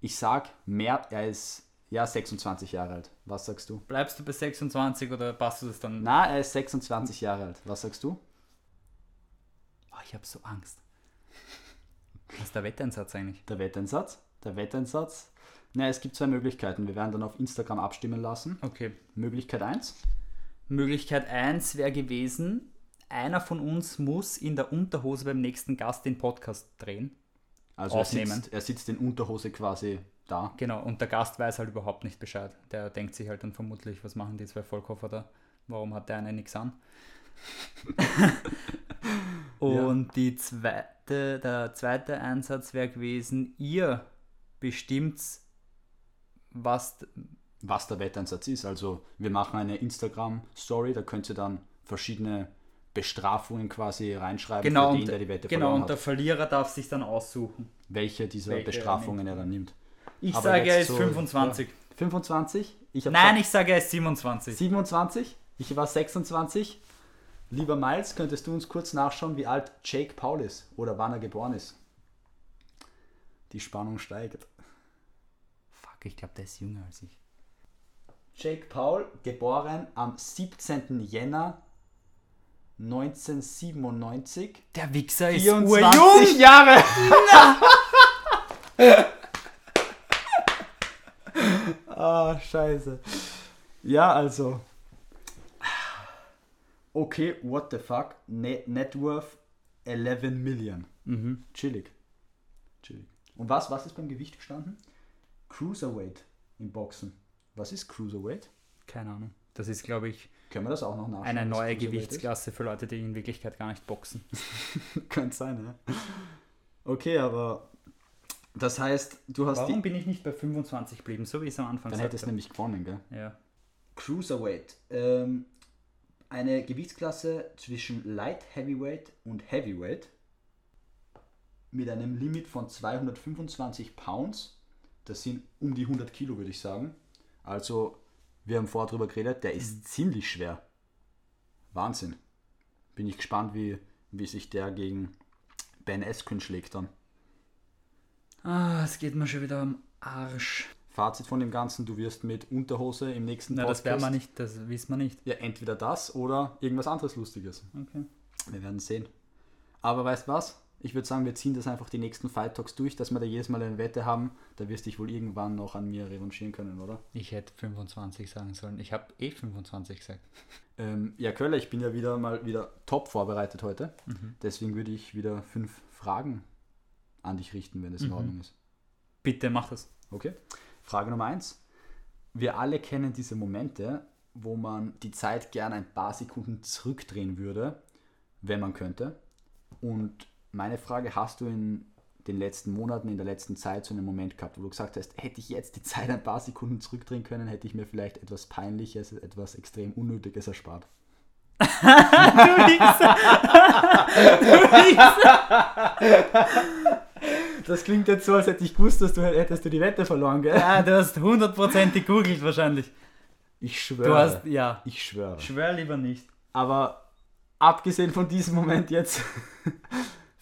Ich 0.00 0.16
sag 0.16 0.48
mehr, 0.64 1.06
er 1.10 1.28
ist 1.28 1.64
ja 1.90 2.06
26 2.06 2.72
Jahre 2.72 2.94
alt. 2.94 3.10
Was 3.26 3.44
sagst 3.44 3.68
du? 3.68 3.80
Bleibst 3.80 4.18
du 4.18 4.24
bei 4.24 4.32
26 4.32 5.12
oder 5.12 5.34
passt 5.34 5.60
du 5.60 5.66
das 5.66 5.80
dann? 5.80 6.02
Na, 6.02 6.26
er 6.30 6.40
ist 6.40 6.52
26 6.52 7.20
Jahre 7.20 7.44
alt. 7.44 7.60
Was 7.66 7.82
sagst 7.82 8.02
du? 8.04 8.18
Oh, 9.92 9.96
ich 10.02 10.14
habe 10.14 10.24
so 10.24 10.40
Angst. 10.44 10.78
Was 12.32 12.46
ist 12.46 12.54
der 12.54 12.64
Wetteinsatz 12.64 13.14
eigentlich? 13.14 13.44
Der 13.44 13.58
Wetteinsatz? 13.58 14.22
Der 14.44 14.56
Wetteinsatz? 14.56 15.30
Na, 15.72 15.88
es 15.88 16.00
gibt 16.00 16.16
zwei 16.16 16.26
Möglichkeiten. 16.26 16.86
Wir 16.86 16.96
werden 16.96 17.12
dann 17.12 17.22
auf 17.22 17.38
Instagram 17.38 17.78
abstimmen 17.78 18.20
lassen. 18.20 18.58
Okay. 18.62 18.92
Möglichkeit 19.14 19.62
1. 19.62 20.02
Möglichkeit 20.68 21.28
1 21.28 21.76
wäre 21.76 21.92
gewesen, 21.92 22.72
einer 23.08 23.40
von 23.40 23.60
uns 23.60 23.98
muss 23.98 24.38
in 24.38 24.56
der 24.56 24.72
Unterhose 24.72 25.24
beim 25.24 25.40
nächsten 25.40 25.76
Gast 25.76 26.04
den 26.04 26.18
Podcast 26.18 26.68
drehen. 26.78 27.16
Also 27.76 27.96
er 27.96 28.02
Aufnehmen. 28.02 28.32
sitzt, 28.32 28.52
er 28.52 28.60
sitzt 28.60 28.88
in 28.88 28.98
Unterhose 28.98 29.50
quasi 29.50 29.98
da. 30.28 30.54
Genau, 30.56 30.82
und 30.82 31.00
der 31.00 31.08
Gast 31.08 31.38
weiß 31.38 31.58
halt 31.58 31.70
überhaupt 31.70 32.04
nicht 32.04 32.20
Bescheid. 32.20 32.52
Der 32.70 32.90
denkt 32.90 33.14
sich 33.14 33.28
halt 33.28 33.42
dann 33.42 33.52
vermutlich, 33.52 34.04
was 34.04 34.14
machen 34.14 34.36
die 34.36 34.46
zwei 34.46 34.62
Vollkoffer 34.62 35.08
da? 35.08 35.28
Warum 35.66 35.94
hat 35.94 36.08
der 36.08 36.18
eine 36.18 36.32
nichts 36.32 36.54
an? 36.56 36.72
und 39.58 40.14
die 40.14 40.36
zweite, 41.10 41.38
der 41.40 41.74
zweite 41.74 42.20
Einsatz 42.20 42.72
wäre 42.74 42.88
gewesen, 42.88 43.54
ihr 43.58 44.04
bestimmt, 44.60 45.20
was, 46.52 46.98
was 47.62 47.86
der 47.86 47.98
Wetteinsatz 47.98 48.48
ist. 48.48 48.64
Also 48.64 49.04
wir 49.18 49.30
machen 49.30 49.58
eine 49.58 49.76
Instagram-Story, 49.76 50.92
da 50.92 51.02
könnt 51.02 51.28
ihr 51.28 51.34
dann 51.34 51.60
verschiedene 51.84 52.48
Bestrafungen 52.94 53.68
quasi 53.68 54.14
reinschreiben 54.14 54.62
genau, 54.62 54.90
für 54.90 54.96
den, 54.96 55.02
und, 55.02 55.08
der 55.08 55.18
die 55.18 55.28
Wette 55.28 55.48
genau, 55.48 55.74
und 55.74 55.88
der. 55.88 55.96
Verlierer 55.96 56.46
darf 56.46 56.68
sich 56.68 56.88
dann 56.88 57.02
aussuchen. 57.02 57.68
Welche 57.88 58.26
dieser 58.26 58.52
welche 58.52 58.62
er 58.62 58.66
Bestrafungen 58.66 59.26
er 59.26 59.36
dann 59.36 59.48
nimmt. 59.48 59.74
Ich 60.20 60.34
Aber 60.34 60.42
sage, 60.42 60.70
er 60.70 60.80
ist 60.80 60.88
so- 60.88 60.96
25. 60.96 61.68
25? 61.96 62.76
Ich 62.92 63.04
Nein, 63.04 63.12
gesagt 63.12 63.40
ich 63.40 63.48
sage, 63.48 63.72
er 63.72 63.78
ist 63.78 63.90
27. 63.90 64.56
27? 64.56 65.36
Ich 65.58 65.76
war 65.76 65.86
26. 65.86 66.80
Lieber 67.52 67.74
Miles, 67.74 68.14
könntest 68.14 68.46
du 68.46 68.54
uns 68.54 68.68
kurz 68.68 68.92
nachschauen, 68.92 69.36
wie 69.36 69.46
alt 69.46 69.72
Jake 69.84 70.14
Paul 70.14 70.40
ist 70.40 70.68
oder 70.76 70.98
wann 70.98 71.12
er 71.12 71.18
geboren 71.18 71.52
ist? 71.52 71.74
Die 73.50 73.58
Spannung 73.58 73.98
steigt. 73.98 74.46
Fuck, 75.72 76.04
ich 76.04 76.16
glaube, 76.16 76.34
der 76.36 76.44
ist 76.44 76.60
jünger 76.60 76.84
als 76.86 77.02
ich. 77.02 77.18
Jake 78.36 78.66
Paul, 78.66 79.10
geboren 79.24 79.88
am 79.96 80.16
17. 80.16 81.00
Jänner 81.00 81.60
1997. 82.78 84.62
Der 84.76 84.94
Wichser 84.94 85.30
ist 85.30 85.42
24 85.42 86.00
urjung. 86.00 86.38
Jahre! 86.38 86.84
ah, 91.88 92.38
scheiße. 92.38 93.00
Ja, 93.82 94.12
also. 94.12 94.60
Okay, 97.00 97.36
what 97.42 97.70
the 97.70 97.78
fuck? 97.78 98.14
Net, 98.26 98.68
net 98.68 98.94
worth 98.94 99.38
11 99.86 100.32
Million. 100.42 100.84
Mhm. 101.06 101.44
Chillig. 101.54 101.90
Chillig. 102.82 103.06
Und 103.36 103.48
was, 103.48 103.70
was 103.70 103.86
ist 103.86 103.94
beim 103.94 104.06
Gewicht 104.08 104.36
gestanden? 104.36 104.76
Cruiserweight 105.48 106.26
im 106.58 106.70
Boxen. 106.72 107.14
Was 107.54 107.72
ist 107.72 107.88
Cruiserweight? 107.88 108.50
Keine 108.86 109.10
Ahnung. 109.12 109.30
Das 109.54 109.68
ist, 109.68 109.82
glaube 109.82 110.10
ich, 110.10 110.28
Können 110.50 110.66
wir 110.66 110.70
das 110.70 110.82
auch 110.82 110.94
noch 110.94 111.08
nachschauen? 111.08 111.38
eine 111.38 111.46
neue 111.46 111.74
Gewichtsklasse 111.74 112.52
für 112.52 112.64
Leute, 112.64 112.86
die 112.86 113.00
in 113.00 113.14
Wirklichkeit 113.14 113.58
gar 113.58 113.68
nicht 113.68 113.86
boxen. 113.86 114.22
Könnte 115.08 115.34
sein, 115.34 115.64
ja. 115.64 115.94
Okay, 116.84 117.16
aber 117.16 117.70
das 118.54 118.78
heißt, 118.78 119.20
du 119.28 119.46
hast 119.46 119.56
Warum 119.58 119.80
bin 119.80 119.94
ich 119.94 120.04
nicht 120.04 120.22
bei 120.22 120.32
25 120.32 120.98
geblieben, 120.98 121.24
so 121.24 121.40
wie 121.40 121.46
ich 121.46 121.54
es 121.54 121.60
am 121.60 121.66
Anfang 121.66 121.92
Dann 121.92 122.00
hättest 122.00 122.24
du 122.24 122.26
sagte? 122.26 122.30
nämlich 122.32 122.50
gewonnen, 122.50 122.84
gell? 122.84 123.00
Ja. 123.10 123.38
Cruiserweight. 123.96 124.76
Ähm, 124.90 125.46
eine 126.30 126.64
Gewichtsklasse 126.64 127.50
zwischen 127.56 128.02
Light 128.14 128.44
Heavyweight 128.54 129.12
und 129.24 129.42
Heavyweight 129.50 130.08
mit 131.72 131.90
einem 131.90 132.16
Limit 132.16 132.48
von 132.48 132.68
225 132.68 133.96
Pounds. 133.96 134.56
Das 135.04 135.22
sind 135.22 135.42
um 135.58 135.74
die 135.74 135.82
100 135.82 136.12
Kilo, 136.12 136.36
würde 136.36 136.50
ich 136.50 136.60
sagen. 136.60 136.94
Also, 137.42 137.98
wir 138.44 138.58
haben 138.58 138.68
vorher 138.68 138.88
drüber 138.88 139.08
geredet, 139.08 139.44
der 139.44 139.54
ist 139.54 139.86
ziemlich 139.88 140.30
schwer. 140.30 140.64
Wahnsinn. 141.72 142.16
Bin 142.94 143.06
ich 143.06 143.16
gespannt, 143.16 143.54
wie, 143.54 143.78
wie 144.12 144.26
sich 144.26 144.50
der 144.50 144.70
gegen 144.70 145.16
Ben 145.84 146.04
Askren 146.04 146.40
schlägt 146.40 146.74
dann. 146.74 146.88
Ah, 148.42 148.84
es 148.84 148.98
geht 148.98 149.14
mir 149.14 149.26
schon 149.26 149.42
wieder 149.42 149.60
am 149.60 149.82
Arsch. 150.00 150.68
Fazit 150.90 151.26
von 151.26 151.40
dem 151.40 151.50
Ganzen, 151.50 151.86
du 151.86 151.96
wirst 151.96 152.24
mit 152.24 152.50
Unterhose 152.50 153.12
im 153.12 153.24
nächsten 153.24 153.54
Na, 153.54 153.64
das 153.64 153.84
werden 153.84 154.00
wir 154.00 154.06
Podcast- 154.08 154.14
nicht, 154.14 154.38
das 154.40 154.68
wissen 154.68 154.88
wir 154.92 154.96
nicht. 154.96 155.18
Ja, 155.24 155.34
entweder 155.36 155.76
das 155.76 156.14
oder 156.14 156.58
irgendwas 156.60 156.86
anderes 156.88 157.16
Lustiges. 157.16 157.64
Okay. 157.80 158.04
Wir 158.50 158.62
werden 158.62 158.80
sehen. 158.80 159.06
Aber 159.82 160.04
weißt 160.04 160.28
was? 160.28 160.60
Ich 160.82 160.94
würde 160.94 161.06
sagen, 161.06 161.26
wir 161.26 161.34
ziehen 161.34 161.52
das 161.54 161.66
einfach 161.66 161.90
die 161.90 161.98
nächsten 161.98 162.30
Fight 162.30 162.54
Talks 162.56 162.74
durch, 162.74 162.96
dass 162.96 163.10
wir 163.10 163.20
da 163.20 163.26
jedes 163.26 163.50
Mal 163.50 163.62
eine 163.62 163.76
Wette 163.76 164.06
haben. 164.06 164.30
Da 164.56 164.68
wirst 164.70 164.86
du 164.86 164.90
dich 164.90 164.98
wohl 164.98 165.10
irgendwann 165.10 165.54
noch 165.54 165.74
an 165.74 165.88
mir 165.90 166.08
revanchieren 166.10 166.52
können, 166.52 166.80
oder? 166.80 167.00
Ich 167.12 167.32
hätte 167.32 167.52
25 167.56 168.30
sagen 168.30 168.54
sollen. 168.54 168.80
Ich 168.80 168.92
habe 168.94 169.12
eh 169.18 169.30
25 169.30 169.98
gesagt. 169.98 170.20
Ähm, 170.78 171.12
ja, 171.18 171.32
Köller, 171.32 171.58
ich 171.58 171.68
bin 171.68 171.80
ja 171.80 171.92
wieder 171.92 172.16
mal 172.16 172.46
wieder 172.46 172.70
top 172.86 173.08
vorbereitet 173.08 173.62
heute. 173.62 173.92
Mhm. 174.06 174.36
Deswegen 174.42 174.74
würde 174.74 174.90
ich 174.90 175.14
wieder 175.14 175.42
fünf 175.42 175.70
Fragen 175.90 176.42
an 177.22 177.36
dich 177.36 177.52
richten, 177.52 177.82
wenn 177.82 177.92
es 177.92 178.00
in 178.00 178.08
Mhm. 178.08 178.14
Ordnung 178.14 178.40
ist. 178.40 178.54
Bitte 179.22 179.50
mach 179.50 179.68
das. 179.68 179.90
Okay. 180.10 180.32
Frage 180.90 181.10
Nummer 181.10 181.26
eins. 181.26 181.62
Wir 182.34 182.58
alle 182.58 182.80
kennen 182.80 183.12
diese 183.12 183.36
Momente, 183.36 184.04
wo 184.34 184.56
man 184.56 184.94
die 185.04 185.12
Zeit 185.12 185.52
gern 185.52 185.72
ein 185.72 185.94
paar 185.94 186.12
Sekunden 186.12 186.64
zurückdrehen 186.64 187.38
würde, 187.38 187.80
wenn 188.42 188.58
man 188.58 188.72
könnte. 188.72 189.20
Und 189.80 190.26
meine 190.50 190.78
Frage, 190.78 191.14
hast 191.14 191.40
du 191.40 191.46
in 191.46 191.86
den 192.26 192.40
letzten 192.40 192.72
Monaten, 192.72 193.08
in 193.08 193.18
der 193.18 193.24
letzten 193.24 193.56
Zeit 193.56 193.84
so 193.84 193.94
einen 193.94 194.04
Moment 194.04 194.36
gehabt, 194.36 194.58
wo 194.58 194.62
du 194.62 194.68
gesagt 194.68 194.96
hast, 194.96 195.12
hätte 195.16 195.38
ich 195.38 195.48
jetzt 195.48 195.76
die 195.76 195.84
Zeit 195.84 196.10
ein 196.10 196.24
paar 196.24 196.40
Sekunden 196.40 196.80
zurückdrehen 196.80 197.22
können, 197.22 197.46
hätte 197.46 197.68
ich 197.68 197.74
mir 197.74 197.86
vielleicht 197.86 198.18
etwas 198.18 198.46
Peinliches, 198.46 199.12
etwas 199.12 199.54
extrem 199.54 199.92
Unnötiges 199.92 200.48
erspart? 200.48 200.88
Das 207.66 207.84
klingt 207.84 208.08
jetzt 208.08 208.26
so, 208.26 208.34
als 208.34 208.46
hätte 208.46 208.64
ich 208.64 208.74
gewusst, 208.74 209.00
dass 209.02 209.12
du 209.12 209.22
hättest 209.22 209.64
du 209.64 209.70
die 209.70 209.80
Wette 209.80 210.04
verloren, 210.06 210.42
gell? 210.42 210.56
Ja, 210.56 210.82
du 210.82 210.96
hast 210.96 211.16
100% 211.18 211.90
gegoogelt 211.92 212.42
wahrscheinlich. 212.42 212.90
Ich 213.60 213.82
schwöre. 213.82 214.08
Du 214.08 214.14
hast, 214.14 214.44
ja. 214.44 214.82
ich 214.84 215.02
schwöre. 215.02 215.38
Schwör 215.40 215.72
lieber 215.72 215.96
nicht. 215.96 216.26
Aber 216.52 217.10
abgesehen 217.58 218.10
von 218.12 218.28
diesem 218.28 218.54
Moment 218.54 218.90
jetzt. 218.90 219.22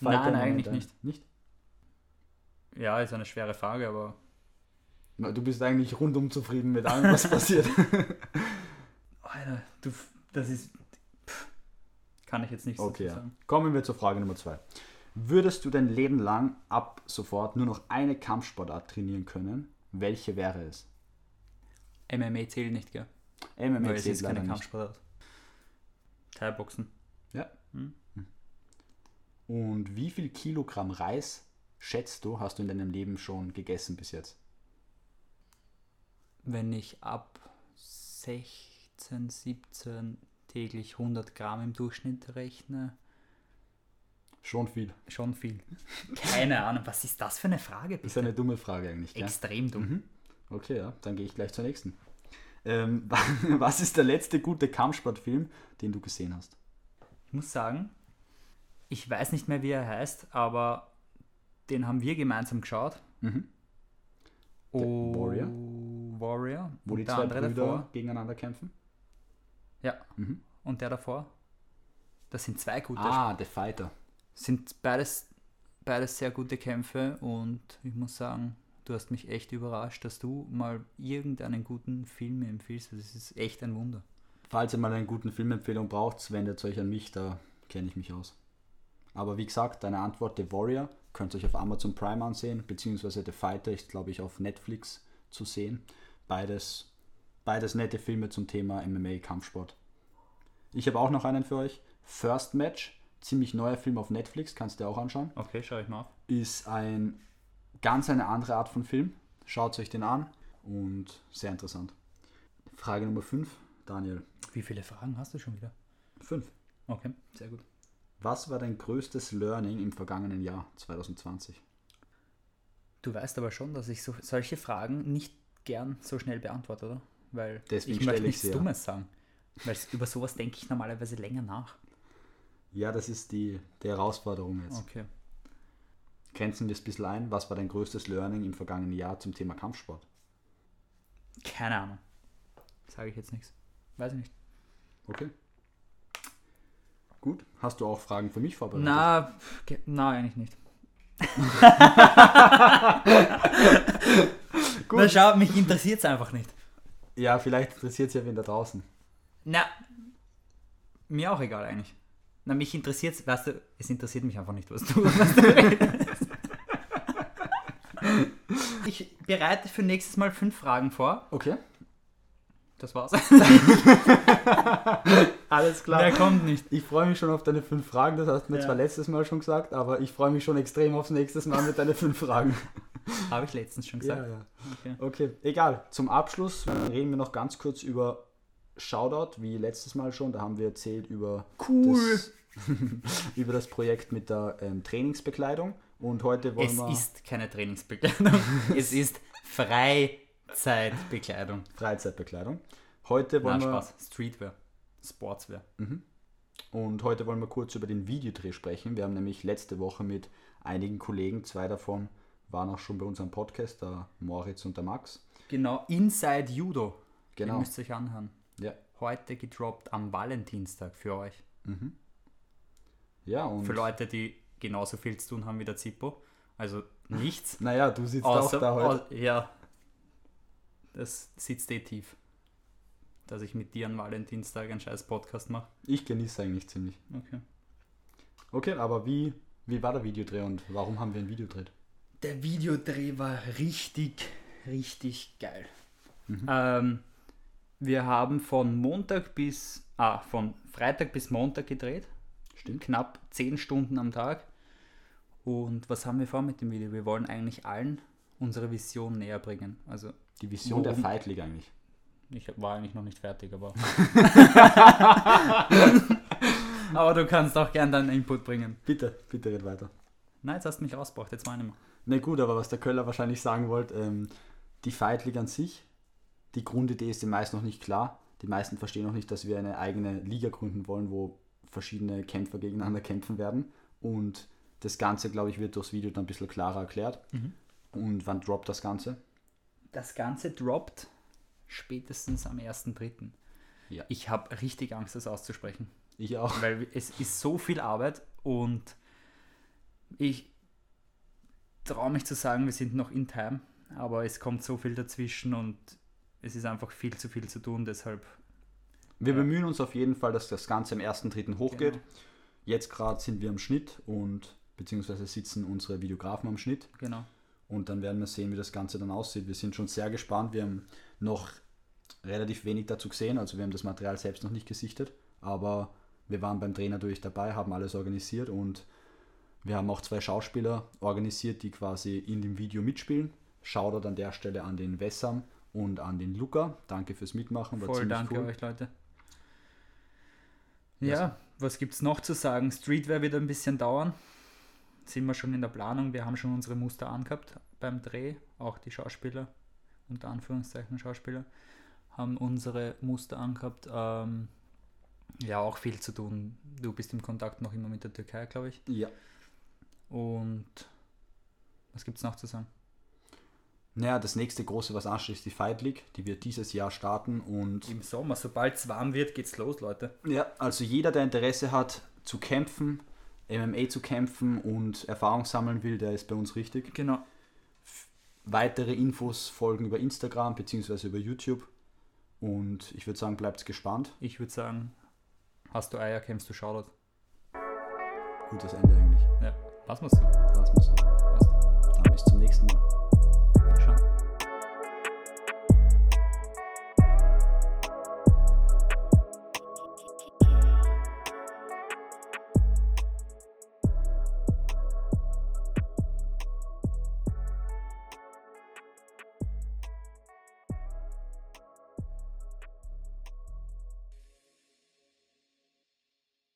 Nein, 0.00 0.18
Moment 0.20 0.36
eigentlich 0.36 0.68
ein. 0.68 0.74
nicht. 0.74 1.04
Nicht? 1.04 1.22
Ja, 2.76 3.00
ist 3.00 3.12
eine 3.12 3.24
schwere 3.24 3.54
Frage, 3.54 3.88
aber 3.88 4.14
Na, 5.16 5.32
Du 5.32 5.42
bist 5.42 5.60
eigentlich 5.62 5.98
rundum 5.98 6.30
zufrieden 6.30 6.70
mit 6.72 6.86
allem, 6.86 7.12
was 7.12 7.28
passiert. 7.28 7.66
Alter, 9.22 9.62
du, 9.80 9.90
das 10.32 10.48
ist, 10.48 10.70
pff, 11.26 11.48
kann 12.26 12.44
ich 12.44 12.50
jetzt 12.52 12.66
nicht 12.66 12.76
so 12.78 12.84
Okay, 12.84 13.06
ja. 13.06 13.14
sagen. 13.14 13.36
Kommen 13.46 13.74
wir 13.74 13.82
zur 13.82 13.96
Frage 13.96 14.20
Nummer 14.20 14.36
zwei. 14.36 14.58
Würdest 15.20 15.64
du 15.64 15.70
dein 15.70 15.88
Leben 15.88 16.20
lang 16.20 16.54
ab 16.68 17.02
sofort 17.06 17.56
nur 17.56 17.66
noch 17.66 17.90
eine 17.90 18.14
Kampfsportart 18.14 18.88
trainieren 18.88 19.24
können? 19.24 19.74
Welche 19.90 20.36
wäre 20.36 20.62
es? 20.62 20.86
MMA 22.12 22.48
zählt 22.48 22.72
nicht, 22.72 22.92
gell? 22.92 23.06
MMA 23.56 23.88
Weil 23.88 23.98
zählt 23.98 24.14
ist 24.14 24.22
keine. 24.22 24.46
Kampfsportart. 24.46 25.00
Thai-Boxen. 26.36 26.88
Ja. 27.32 27.50
Hm. 27.72 27.94
Und 29.48 29.96
wie 29.96 30.10
viel 30.10 30.28
Kilogramm 30.28 30.92
Reis 30.92 31.44
schätzt 31.80 32.24
du, 32.24 32.38
hast 32.38 32.58
du 32.58 32.62
in 32.62 32.68
deinem 32.68 32.90
Leben 32.90 33.18
schon 33.18 33.52
gegessen 33.52 33.96
bis 33.96 34.12
jetzt? 34.12 34.38
Wenn 36.44 36.72
ich 36.72 37.02
ab 37.02 37.40
16, 37.74 39.30
17 39.30 40.18
täglich 40.46 40.92
100 40.92 41.34
Gramm 41.34 41.62
im 41.62 41.72
Durchschnitt 41.72 42.36
rechne, 42.36 42.96
Schon 44.48 44.66
viel. 44.66 44.94
schon 45.08 45.34
viel. 45.34 45.60
Keine 46.14 46.64
Ahnung, 46.64 46.82
was 46.86 47.04
ist 47.04 47.20
das 47.20 47.38
für 47.38 47.48
eine 47.48 47.58
Frage? 47.58 47.98
Das 47.98 48.06
ist 48.06 48.14
Bitte? 48.14 48.28
eine 48.28 48.34
dumme 48.34 48.56
Frage 48.56 48.88
eigentlich. 48.88 49.12
Gell? 49.12 49.24
Extrem 49.24 49.70
dumm. 49.70 49.82
Mhm. 49.82 50.02
Okay, 50.48 50.78
ja, 50.78 50.94
dann 51.02 51.16
gehe 51.16 51.26
ich 51.26 51.34
gleich 51.34 51.52
zur 51.52 51.64
nächsten. 51.64 51.98
Ähm, 52.64 53.02
was 53.58 53.80
ist 53.82 53.98
der 53.98 54.04
letzte 54.04 54.40
gute 54.40 54.68
Kampfsportfilm, 54.68 55.50
den 55.82 55.92
du 55.92 56.00
gesehen 56.00 56.34
hast? 56.34 56.56
Ich 57.26 57.34
muss 57.34 57.52
sagen, 57.52 57.90
ich 58.88 59.10
weiß 59.10 59.32
nicht 59.32 59.48
mehr, 59.48 59.60
wie 59.60 59.68
er 59.68 59.86
heißt, 59.86 60.28
aber 60.30 60.92
den 61.68 61.86
haben 61.86 62.00
wir 62.00 62.14
gemeinsam 62.14 62.62
geschaut. 62.62 62.98
Mhm. 63.20 63.48
Oh, 64.72 65.14
Warrior? 65.14 65.48
Warrior. 66.20 66.72
Wo 66.86 66.96
die 66.96 67.04
zwei 67.04 67.26
Brüder 67.26 67.50
davor. 67.50 67.88
gegeneinander 67.92 68.34
kämpfen? 68.34 68.70
Ja. 69.82 69.98
Mhm. 70.16 70.40
Und 70.64 70.80
der 70.80 70.88
davor. 70.88 71.26
Das 72.30 72.44
sind 72.44 72.58
zwei 72.58 72.80
gute. 72.80 73.02
Ah, 73.02 73.36
The 73.38 73.44
Fighter. 73.44 73.90
Sind 74.38 74.80
beides, 74.82 75.26
beides 75.84 76.16
sehr 76.16 76.30
gute 76.30 76.56
Kämpfe 76.58 77.18
und 77.20 77.60
ich 77.82 77.96
muss 77.96 78.16
sagen, 78.16 78.54
du 78.84 78.94
hast 78.94 79.10
mich 79.10 79.28
echt 79.28 79.50
überrascht, 79.50 80.04
dass 80.04 80.20
du 80.20 80.46
mal 80.48 80.84
irgendeinen 80.96 81.64
guten 81.64 82.06
Film 82.06 82.42
empfiehlst. 82.42 82.92
Das 82.92 83.16
ist 83.16 83.36
echt 83.36 83.64
ein 83.64 83.74
Wunder. 83.74 84.00
Falls 84.48 84.72
ihr 84.72 84.78
mal 84.78 84.92
eine 84.92 85.06
gute 85.06 85.32
Filmempfehlung 85.32 85.88
braucht, 85.88 86.30
wendet 86.30 86.64
euch 86.64 86.78
an 86.78 86.88
mich, 86.88 87.10
da 87.10 87.40
kenne 87.68 87.88
ich 87.88 87.96
mich 87.96 88.12
aus. 88.12 88.36
Aber 89.12 89.38
wie 89.38 89.44
gesagt, 89.44 89.82
deine 89.82 89.98
Antwort, 89.98 90.36
The 90.36 90.52
Warrior, 90.52 90.88
könnt 91.12 91.34
ihr 91.34 91.38
euch 91.38 91.46
auf 91.46 91.56
Amazon 91.56 91.96
Prime 91.96 92.24
ansehen, 92.24 92.62
beziehungsweise 92.64 93.24
The 93.26 93.32
Fighter 93.32 93.72
ist, 93.72 93.88
glaube 93.88 94.12
ich, 94.12 94.20
auf 94.20 94.38
Netflix 94.38 95.04
zu 95.30 95.44
sehen. 95.44 95.82
Beides, 96.28 96.92
beides 97.44 97.74
nette 97.74 97.98
Filme 97.98 98.28
zum 98.28 98.46
Thema 98.46 98.86
MMA-Kampfsport. 98.86 99.76
Ich 100.74 100.86
habe 100.86 101.00
auch 101.00 101.10
noch 101.10 101.24
einen 101.24 101.42
für 101.42 101.56
euch. 101.56 101.80
First 102.04 102.54
Match, 102.54 102.97
ziemlich 103.20 103.54
neuer 103.54 103.76
Film 103.76 103.98
auf 103.98 104.10
Netflix, 104.10 104.54
kannst 104.54 104.78
du 104.78 104.84
dir 104.84 104.88
auch 104.88 104.98
anschauen. 104.98 105.30
Okay, 105.34 105.62
schau 105.62 105.78
ich 105.78 105.88
mal 105.88 106.00
auf. 106.00 106.06
Ist 106.26 106.68
ein 106.68 107.20
ganz 107.82 108.10
eine 108.10 108.26
andere 108.26 108.56
Art 108.56 108.68
von 108.68 108.84
Film. 108.84 109.14
Schaut 109.44 109.78
euch 109.78 109.90
den 109.90 110.02
an 110.02 110.26
und 110.64 111.06
sehr 111.32 111.50
interessant. 111.50 111.92
Frage 112.76 113.06
Nummer 113.06 113.22
5, 113.22 113.48
Daniel. 113.86 114.22
Wie 114.52 114.62
viele 114.62 114.82
Fragen 114.82 115.16
hast 115.18 115.34
du 115.34 115.38
schon 115.38 115.56
wieder? 115.56 115.72
5. 116.20 116.50
Okay, 116.86 117.10
sehr 117.34 117.48
gut. 117.48 117.60
Was 118.20 118.50
war 118.50 118.58
dein 118.58 118.78
größtes 118.78 119.32
Learning 119.32 119.78
im 119.78 119.92
vergangenen 119.92 120.42
Jahr 120.42 120.66
2020? 120.76 121.60
Du 123.02 123.14
weißt 123.14 123.38
aber 123.38 123.50
schon, 123.50 123.74
dass 123.74 123.88
ich 123.88 124.02
so, 124.02 124.14
solche 124.20 124.56
Fragen 124.56 125.12
nicht 125.12 125.34
gern 125.64 125.98
so 126.00 126.18
schnell 126.18 126.40
beantworte, 126.40 126.86
oder? 126.86 127.00
Weil 127.30 127.62
Deswegen 127.70 128.00
ich 128.00 128.06
möchte 128.06 128.22
ich 128.22 128.26
nichts 128.26 128.42
ja. 128.44 128.52
Dummes 128.52 128.82
sagen. 128.82 129.08
Weil 129.64 129.76
über 129.92 130.06
sowas 130.06 130.34
denke 130.34 130.56
ich 130.56 130.68
normalerweise 130.68 131.16
länger 131.16 131.42
nach. 131.42 131.76
Ja, 132.72 132.92
das 132.92 133.08
ist 133.08 133.32
die, 133.32 133.60
die 133.82 133.88
Herausforderung 133.88 134.62
jetzt. 134.64 134.80
Okay. 134.80 135.04
Grenzen 136.34 136.68
wir 136.68 136.74
es 136.74 136.80
ein 136.80 136.84
bisschen 136.84 137.04
ein. 137.04 137.30
Was 137.30 137.50
war 137.50 137.56
dein 137.56 137.68
größtes 137.68 138.08
Learning 138.08 138.44
im 138.44 138.54
vergangenen 138.54 138.92
Jahr 138.92 139.18
zum 139.18 139.34
Thema 139.34 139.54
Kampfsport? 139.54 140.06
Keine 141.44 141.80
Ahnung. 141.80 141.98
Sage 142.88 143.10
ich 143.10 143.16
jetzt 143.16 143.32
nichts. 143.32 143.52
Weiß 143.96 144.12
ich 144.12 144.18
nicht. 144.18 144.32
Okay. 145.06 145.30
Gut. 147.20 147.44
Hast 147.60 147.80
du 147.80 147.86
auch 147.86 147.98
Fragen 147.98 148.30
für 148.30 148.40
mich 148.40 148.56
vorbereitet? 148.56 148.86
Na, 148.86 149.34
na, 149.86 150.10
eigentlich 150.10 150.36
nicht. 150.36 150.56
Gut. 154.88 155.00
Na 155.00 155.08
schau, 155.08 155.36
mich 155.36 155.56
interessiert 155.56 155.98
es 155.98 156.04
einfach 156.04 156.32
nicht. 156.32 156.48
Ja, 157.16 157.40
vielleicht 157.40 157.74
interessiert 157.74 158.08
es 158.08 158.14
ja 158.14 158.24
wen 158.24 158.36
da 158.36 158.42
draußen. 158.42 158.84
Na, 159.44 159.64
mir 161.08 161.32
auch 161.32 161.40
egal 161.40 161.64
eigentlich. 161.64 161.94
Na, 162.48 162.54
mich 162.54 162.74
interessiert 162.74 163.14
es, 163.14 163.26
weißt 163.26 163.48
du, 163.48 163.60
es 163.78 163.90
interessiert 163.90 164.24
mich 164.24 164.38
einfach 164.38 164.54
nicht, 164.54 164.70
was 164.70 164.82
du, 164.82 165.04
was 165.04 165.34
du 165.34 165.42
redest. 165.42 166.26
Ich 168.86 169.18
bereite 169.26 169.68
für 169.68 169.82
nächstes 169.82 170.16
Mal 170.16 170.30
fünf 170.30 170.56
Fragen 170.56 170.90
vor. 170.90 171.26
Okay. 171.30 171.56
Das 172.78 172.94
war's. 172.94 173.12
Alles 175.50 175.84
klar. 175.84 176.00
Mehr 176.00 176.12
kommt 176.12 176.46
nicht. 176.46 176.64
Ich 176.70 176.84
freue 176.84 177.04
mich 177.06 177.18
schon 177.18 177.28
auf 177.28 177.42
deine 177.42 177.60
fünf 177.60 177.86
Fragen. 177.86 178.16
Das 178.16 178.28
hast 178.28 178.48
du 178.48 178.52
mir 178.52 178.60
Ja. 178.60 178.64
zwar 178.64 178.76
letztes 178.76 179.08
Mal 179.08 179.26
schon 179.26 179.40
gesagt, 179.40 179.74
aber 179.74 180.00
ich 180.00 180.12
freue 180.12 180.30
mich 180.30 180.42
schon 180.44 180.56
extrem 180.56 180.94
aufs 180.94 181.10
nächste 181.10 181.46
Mal 181.50 181.62
mit 181.64 181.76
deinen 181.78 181.94
fünf 181.94 182.18
Fragen. 182.18 182.56
Habe 183.30 183.44
ich 183.44 183.52
letztens 183.52 183.88
schon 183.88 184.00
Ja, 184.00 184.14
gesagt. 184.14 184.30
ja. 184.30 184.46
Okay. 184.80 184.94
Okay, 185.26 185.30
egal. 185.42 185.84
Zum 185.90 186.08
Abschluss 186.08 186.64
reden 186.90 187.10
wir 187.10 187.18
noch 187.18 187.32
ganz 187.32 187.58
kurz 187.58 187.82
über 187.82 188.24
Shoutout, 188.78 189.42
wie 189.42 189.58
letztes 189.58 189.94
Mal 189.96 190.12
schon. 190.12 190.30
Da 190.32 190.40
haben 190.40 190.56
wir 190.56 190.66
erzählt 190.68 191.08
über, 191.08 191.44
Cool. 191.68 191.98
das, 192.12 192.32
über 193.36 193.52
das 193.52 193.68
Projekt 193.68 194.10
mit 194.12 194.30
der 194.30 194.56
ähm, 194.60 194.82
Trainingsbekleidung. 194.82 195.74
Und 195.98 196.22
heute 196.22 196.54
wollen 196.56 196.66
Es 196.68 196.76
wir 196.76 196.88
ist 196.90 197.24
keine 197.24 197.48
Trainingsbekleidung. 197.50 198.32
es 198.76 198.92
ist 198.92 199.20
Freizeitbekleidung. 199.44 201.64
Freizeitbekleidung. 201.74 202.60
Heute 203.08 203.42
wollen 203.42 203.58
Na, 203.60 203.66
wir 203.66 203.72
Spaß. 203.82 203.94
Streetwear. 204.06 204.54
Sportswear. 205.04 205.64
und 206.72 207.02
heute 207.02 207.26
wollen 207.26 207.40
wir 207.40 207.46
kurz 207.46 207.74
über 207.74 207.86
den 207.86 208.06
Videodreh 208.06 208.52
sprechen. 208.52 208.96
Wir 208.96 209.04
haben 209.04 209.14
nämlich 209.14 209.44
letzte 209.44 209.78
Woche 209.78 210.04
mit 210.04 210.28
einigen 210.60 210.98
Kollegen, 210.98 211.44
zwei 211.44 211.68
davon 211.68 212.08
waren 212.50 212.68
auch 212.70 212.78
schon 212.78 212.98
bei 212.98 213.06
unserem 213.06 213.30
Podcast, 213.30 213.82
der 213.82 214.08
Moritz 214.20 214.64
und 214.64 214.76
der 214.76 214.84
Max. 214.84 215.24
Genau. 215.48 215.84
Inside 215.88 216.50
Judo. 216.52 217.00
Den 217.38 217.46
Genau. 217.46 217.58
müsst 217.60 217.78
ihr 217.78 217.84
euch 217.84 217.92
anhören. 217.92 218.30
Ja. 218.58 218.72
Heute 219.00 219.36
gedroppt 219.36 219.92
am 219.92 220.12
Valentinstag 220.12 220.94
für 220.96 221.14
euch. 221.14 221.42
Ja, 223.28 223.44
und 223.44 223.64
Für 223.64 223.72
Leute, 223.74 224.06
die 224.06 224.34
genauso 224.58 224.96
viel 224.96 225.16
zu 225.18 225.28
tun 225.36 225.44
haben 225.44 225.58
wie 225.58 225.64
der 225.64 225.76
Zippo. 225.76 226.22
Also 226.56 226.82
nichts. 227.08 227.60
naja, 227.60 227.90
du 227.90 228.06
sitzt 228.06 228.24
außer, 228.24 228.56
auch 228.56 228.60
da 228.60 228.74
heute. 228.74 229.04
au- 229.10 229.14
ja. 229.14 229.50
Das 230.94 231.30
sitzt 231.36 231.70
eh 231.70 231.80
tief. 231.80 232.16
Dass 233.26 233.42
ich 233.42 233.54
mit 233.54 233.74
dir 233.74 233.86
am 233.86 233.98
Valentinstag 233.98 234.70
einen 234.70 234.80
scheiß 234.80 235.02
Podcast 235.04 235.50
mache. 235.50 235.68
Ich 235.86 236.04
genieße 236.06 236.42
eigentlich 236.42 236.68
ziemlich. 236.68 236.96
Okay. 237.14 237.40
Okay, 238.50 238.72
aber 238.74 239.04
wie 239.06 239.32
Wie 239.66 239.82
war 239.82 239.92
der 239.92 240.02
Videodreh 240.02 240.40
und 240.40 240.62
warum 240.68 240.98
haben 240.98 241.12
wir 241.12 241.20
ein 241.20 241.28
Video 241.28 241.46
gedreht? 241.46 241.70
Der 242.22 242.42
Videodreh 242.42 243.18
war 243.18 243.38
richtig, 243.58 244.26
richtig 244.66 245.36
geil. 245.38 245.66
Ähm, 246.48 247.00
wir 247.78 248.06
haben 248.06 248.40
von 248.40 248.74
Montag 248.76 249.34
bis, 249.34 249.84
ah, 249.98 250.18
von 250.18 250.54
Freitag 250.72 251.12
bis 251.12 251.30
Montag 251.30 251.66
gedreht. 251.66 252.06
Stimmt. 252.58 252.82
Knapp 252.82 253.18
10 253.30 253.56
Stunden 253.56 253.98
am 253.98 254.12
Tag. 254.12 254.44
Und 255.44 255.88
was 255.88 256.04
haben 256.04 256.18
wir 256.18 256.26
vor 256.26 256.42
mit 256.42 256.60
dem 256.60 256.70
Video? 256.70 256.92
Wir 256.92 257.04
wollen 257.04 257.26
eigentlich 257.26 257.64
allen 257.64 258.00
unsere 258.38 258.70
Vision 258.70 259.18
näher 259.18 259.38
bringen. 259.38 259.78
Also 259.86 260.12
Die 260.42 260.50
Vision 260.50 260.82
der 260.82 260.94
Fight 260.94 261.26
League 261.26 261.40
eigentlich. 261.40 261.70
ich 262.30 262.50
war 262.56 262.76
eigentlich 262.76 262.94
noch 262.94 263.02
nicht 263.02 263.18
fertig, 263.18 263.52
aber. 263.54 263.72
aber 266.94 267.14
du 267.14 267.26
kannst 267.26 267.56
auch 267.56 267.72
gern 267.72 267.92
deinen 267.92 268.10
Input 268.10 268.44
bringen. 268.44 268.76
Bitte, 268.84 269.16
bitte 269.28 269.50
red 269.50 269.64
weiter. 269.64 269.88
Nein, 270.42 270.56
jetzt 270.56 270.66
hast 270.66 270.78
du 270.78 270.84
mich 270.84 270.94
rausgebracht, 270.94 271.32
jetzt 271.32 271.46
meine 271.46 271.62
ich 271.62 271.68
mal. 271.68 271.76
Na 272.06 272.18
gut, 272.18 272.40
aber 272.40 272.56
was 272.56 272.68
der 272.68 272.78
Köller 272.78 273.06
wahrscheinlich 273.06 273.40
sagen 273.40 273.68
wollte, 273.68 273.94
ähm, 273.94 274.28
die 274.84 274.90
Fight 274.90 275.24
League 275.24 275.36
an 275.36 275.46
sich, 275.46 275.84
die 276.54 276.64
Grundidee 276.64 277.10
ist 277.10 277.22
den 277.22 277.30
meisten 277.30 277.56
noch 277.56 277.64
nicht 277.64 277.82
klar. 277.82 278.18
Die 278.42 278.46
meisten 278.46 278.78
verstehen 278.78 279.04
noch 279.04 279.12
nicht, 279.12 279.30
dass 279.30 279.46
wir 279.46 279.58
eine 279.58 279.78
eigene 279.78 280.20
Liga 280.20 280.48
gründen 280.48 280.86
wollen, 280.86 281.10
wo 281.10 281.38
verschiedene 281.70 282.22
Kämpfer 282.24 282.58
gegeneinander 282.58 283.00
kämpfen 283.00 283.38
werden. 283.38 283.72
Und 284.00 284.48
das 284.80 284.98
Ganze, 284.98 285.30
glaube 285.30 285.50
ich, 285.50 285.58
wird 285.58 285.76
durchs 285.76 285.92
Video 285.92 286.10
dann 286.10 286.24
ein 286.24 286.26
bisschen 286.26 286.48
klarer 286.48 286.80
erklärt. 286.80 287.20
Und 287.92 288.26
wann 288.26 288.40
droppt 288.40 288.68
das 288.68 288.80
Ganze? 288.80 289.16
Das 289.92 290.14
Ganze 290.14 290.50
droppt 290.50 291.08
spätestens 291.66 292.46
am 292.46 292.58
1.3. 292.58 293.30
Ja. 293.88 294.04
Ich 294.08 294.28
habe 294.28 294.60
richtig 294.60 294.94
Angst, 294.94 295.16
das 295.16 295.26
auszusprechen. 295.26 295.88
Ich 296.18 296.36
auch. 296.36 296.60
Weil 296.60 296.88
es 296.92 297.10
ist 297.18 297.40
so 297.40 297.58
viel 297.58 297.80
Arbeit 297.80 298.22
und 298.42 298.96
ich 300.18 300.50
traue 301.84 302.10
mich 302.10 302.24
zu 302.24 302.34
sagen, 302.34 302.66
wir 302.66 302.72
sind 302.72 302.94
noch 302.94 303.10
in 303.10 303.28
Time, 303.28 303.60
aber 303.96 304.24
es 304.24 304.40
kommt 304.40 304.62
so 304.62 304.76
viel 304.76 304.94
dazwischen 304.94 305.54
und 305.54 305.78
es 306.42 306.56
ist 306.56 306.66
einfach 306.66 306.90
viel 306.90 307.16
zu 307.16 307.28
viel 307.28 307.48
zu 307.48 307.60
tun, 307.60 307.84
deshalb 307.84 308.24
Wir 309.20 309.32
Ja. 309.32 309.38
bemühen 309.40 309.64
uns 309.64 309.80
auf 309.80 309.94
jeden 309.94 310.14
Fall, 310.14 310.32
dass 310.32 310.48
das 310.48 310.66
Ganze 310.66 310.94
am 310.94 311.00
1.3. 311.00 311.58
hochgeht. 311.58 311.94
Genau. 311.94 312.04
Jetzt 312.64 312.90
gerade 312.90 313.20
sind 313.20 313.40
wir 313.40 313.48
am 313.50 313.58
Schnitt 313.58 314.00
und 314.06 314.54
beziehungsweise 314.76 315.26
sitzen 315.26 315.64
unsere 315.64 316.00
Videografen 316.00 316.48
am 316.48 316.58
Schnitt. 316.58 316.88
genau. 316.98 317.24
Und 317.68 317.90
dann 317.90 318.00
werden 318.00 318.18
wir 318.18 318.26
sehen, 318.26 318.50
wie 318.50 318.56
das 318.56 318.72
Ganze 318.72 318.98
dann 318.98 319.10
aussieht. 319.10 319.46
Wir 319.46 319.54
sind 319.54 319.74
schon 319.74 319.88
sehr 319.88 320.08
gespannt. 320.08 320.54
Wir 320.54 320.62
haben 320.62 320.86
noch 321.20 321.50
relativ 322.24 322.64
wenig 322.64 322.86
dazu 322.86 323.10
gesehen. 323.10 323.36
Also 323.36 323.58
wir 323.58 323.64
haben 323.64 323.70
das 323.72 323.84
Material 323.84 324.16
selbst 324.16 324.42
noch 324.42 324.50
nicht 324.50 324.66
gesichtet. 324.66 325.12
Aber 325.42 325.92
wir 326.28 326.40
waren 326.40 326.60
beim 326.60 326.72
Dreh 326.72 326.88
natürlich 326.88 327.20
dabei, 327.20 327.52
haben 327.52 327.72
alles 327.74 327.94
organisiert 327.94 328.48
und 328.48 328.86
wir 329.64 329.76
haben 329.76 329.90
auch 329.90 330.00
zwei 330.00 330.20
Schauspieler 330.22 330.88
organisiert, 331.00 331.62
die 331.62 331.70
quasi 331.70 332.16
in 332.18 332.40
dem 332.40 332.56
Video 332.56 332.80
mitspielen. 332.80 333.34
Shoutout 333.62 334.08
an 334.08 334.16
der 334.16 334.32
Stelle 334.32 334.64
an 334.64 334.78
den 334.78 334.98
Wessam 334.98 335.42
und 335.74 336.00
an 336.00 336.18
den 336.18 336.34
Luca. 336.34 336.78
Danke 336.86 337.14
fürs 337.14 337.34
Mitmachen. 337.34 337.80
War 337.82 337.86
Voll 337.86 337.96
ziemlich 337.96 338.16
danke 338.16 338.34
cool. 338.38 338.46
euch, 338.46 338.60
Leute. 338.62 338.88
Ja, 341.00 341.36
was 341.58 341.78
gibt's 341.78 342.02
noch 342.02 342.20
zu 342.20 342.34
sagen? 342.34 342.70
Streetwear 342.70 343.22
wird 343.22 343.34
ein 343.34 343.46
bisschen 343.46 343.78
dauern. 343.78 344.14
Sind 345.04 345.26
wir 345.26 345.34
schon 345.34 345.54
in 345.54 345.60
der 345.60 345.68
Planung. 345.68 346.12
Wir 346.12 346.24
haben 346.24 346.36
schon 346.36 346.54
unsere 346.54 346.76
Muster 346.76 347.08
angehabt 347.08 347.58
beim 347.80 348.02
Dreh. 348.02 348.34
Auch 348.58 348.78
die 348.78 348.90
Schauspieler, 348.90 349.48
unter 350.08 350.28
Anführungszeichen 350.28 350.98
Schauspieler, 350.98 351.44
haben 352.10 352.36
unsere 352.36 352.96
Muster 353.00 353.38
angehabt. 353.38 353.88
Ähm, 353.90 354.48
ja, 355.42 355.60
auch 355.60 355.78
viel 355.78 356.00
zu 356.00 356.12
tun. 356.12 356.56
Du 356.80 356.92
bist 356.92 357.12
im 357.12 357.22
Kontakt 357.22 357.62
noch 357.62 357.72
immer 357.72 357.88
mit 357.88 358.04
der 358.04 358.12
Türkei, 358.12 358.46
glaube 358.46 358.68
ich. 358.68 358.82
Ja. 358.88 359.08
Und 360.08 360.66
was 361.92 362.04
gibt's 362.04 362.22
noch 362.22 362.36
zu 362.36 362.46
sagen? 362.46 362.66
Naja, 363.98 364.20
das 364.20 364.36
nächste 364.36 364.64
große, 364.64 364.94
was 364.94 365.06
ansteht, 365.06 365.36
ist 365.36 365.44
die 365.44 365.50
Fight 365.50 365.82
League. 365.82 366.04
Die 366.14 366.24
wird 366.24 366.44
dieses 366.44 366.72
Jahr 366.72 366.92
starten 366.92 367.40
und 367.40 367.90
Im 367.90 368.02
Sommer, 368.02 368.36
sobald 368.36 368.76
es 368.76 368.86
warm 368.86 369.12
wird, 369.12 369.34
geht's 369.34 369.56
los, 369.56 369.80
Leute. 369.80 370.14
Ja, 370.24 370.46
also 370.58 370.84
jeder, 370.84 371.10
der 371.10 371.24
Interesse 371.24 371.72
hat 371.72 372.02
zu 372.24 372.38
kämpfen, 372.38 373.00
MMA 373.48 373.88
zu 373.88 373.98
kämpfen 374.00 374.60
und 374.60 375.08
Erfahrung 375.08 375.44
sammeln 375.44 375.82
will, 375.82 375.98
der 375.98 376.12
ist 376.12 376.28
bei 376.28 376.36
uns 376.36 376.54
richtig. 376.54 376.94
Genau. 376.94 377.18
Weitere 378.44 378.92
Infos 378.92 379.48
folgen 379.48 379.86
über 379.86 379.98
Instagram 379.98 380.54
bzw. 380.54 381.08
über 381.08 381.18
YouTube. 381.18 381.66
Und 382.40 382.92
ich 382.92 383.08
würde 383.08 383.18
sagen, 383.18 383.36
bleibt 383.36 383.66
gespannt. 383.66 384.12
Ich 384.20 384.38
würde 384.38 384.52
sagen, 384.52 384.92
hast 385.72 385.92
du 385.92 385.98
Eier, 385.98 386.20
kämpfst 386.20 386.48
du 386.48 386.54
Shoutout. 386.54 386.88
Gutes 388.50 388.74
Ende 388.74 388.94
eigentlich. 388.94 389.22
Ja, 389.42 389.54
lassen 389.88 390.04
wir 390.04 390.10
so. 390.10 390.20
Lass 390.22 390.72
mal 390.72 390.82
so. 390.82 390.94
Passt. 392.04 393.07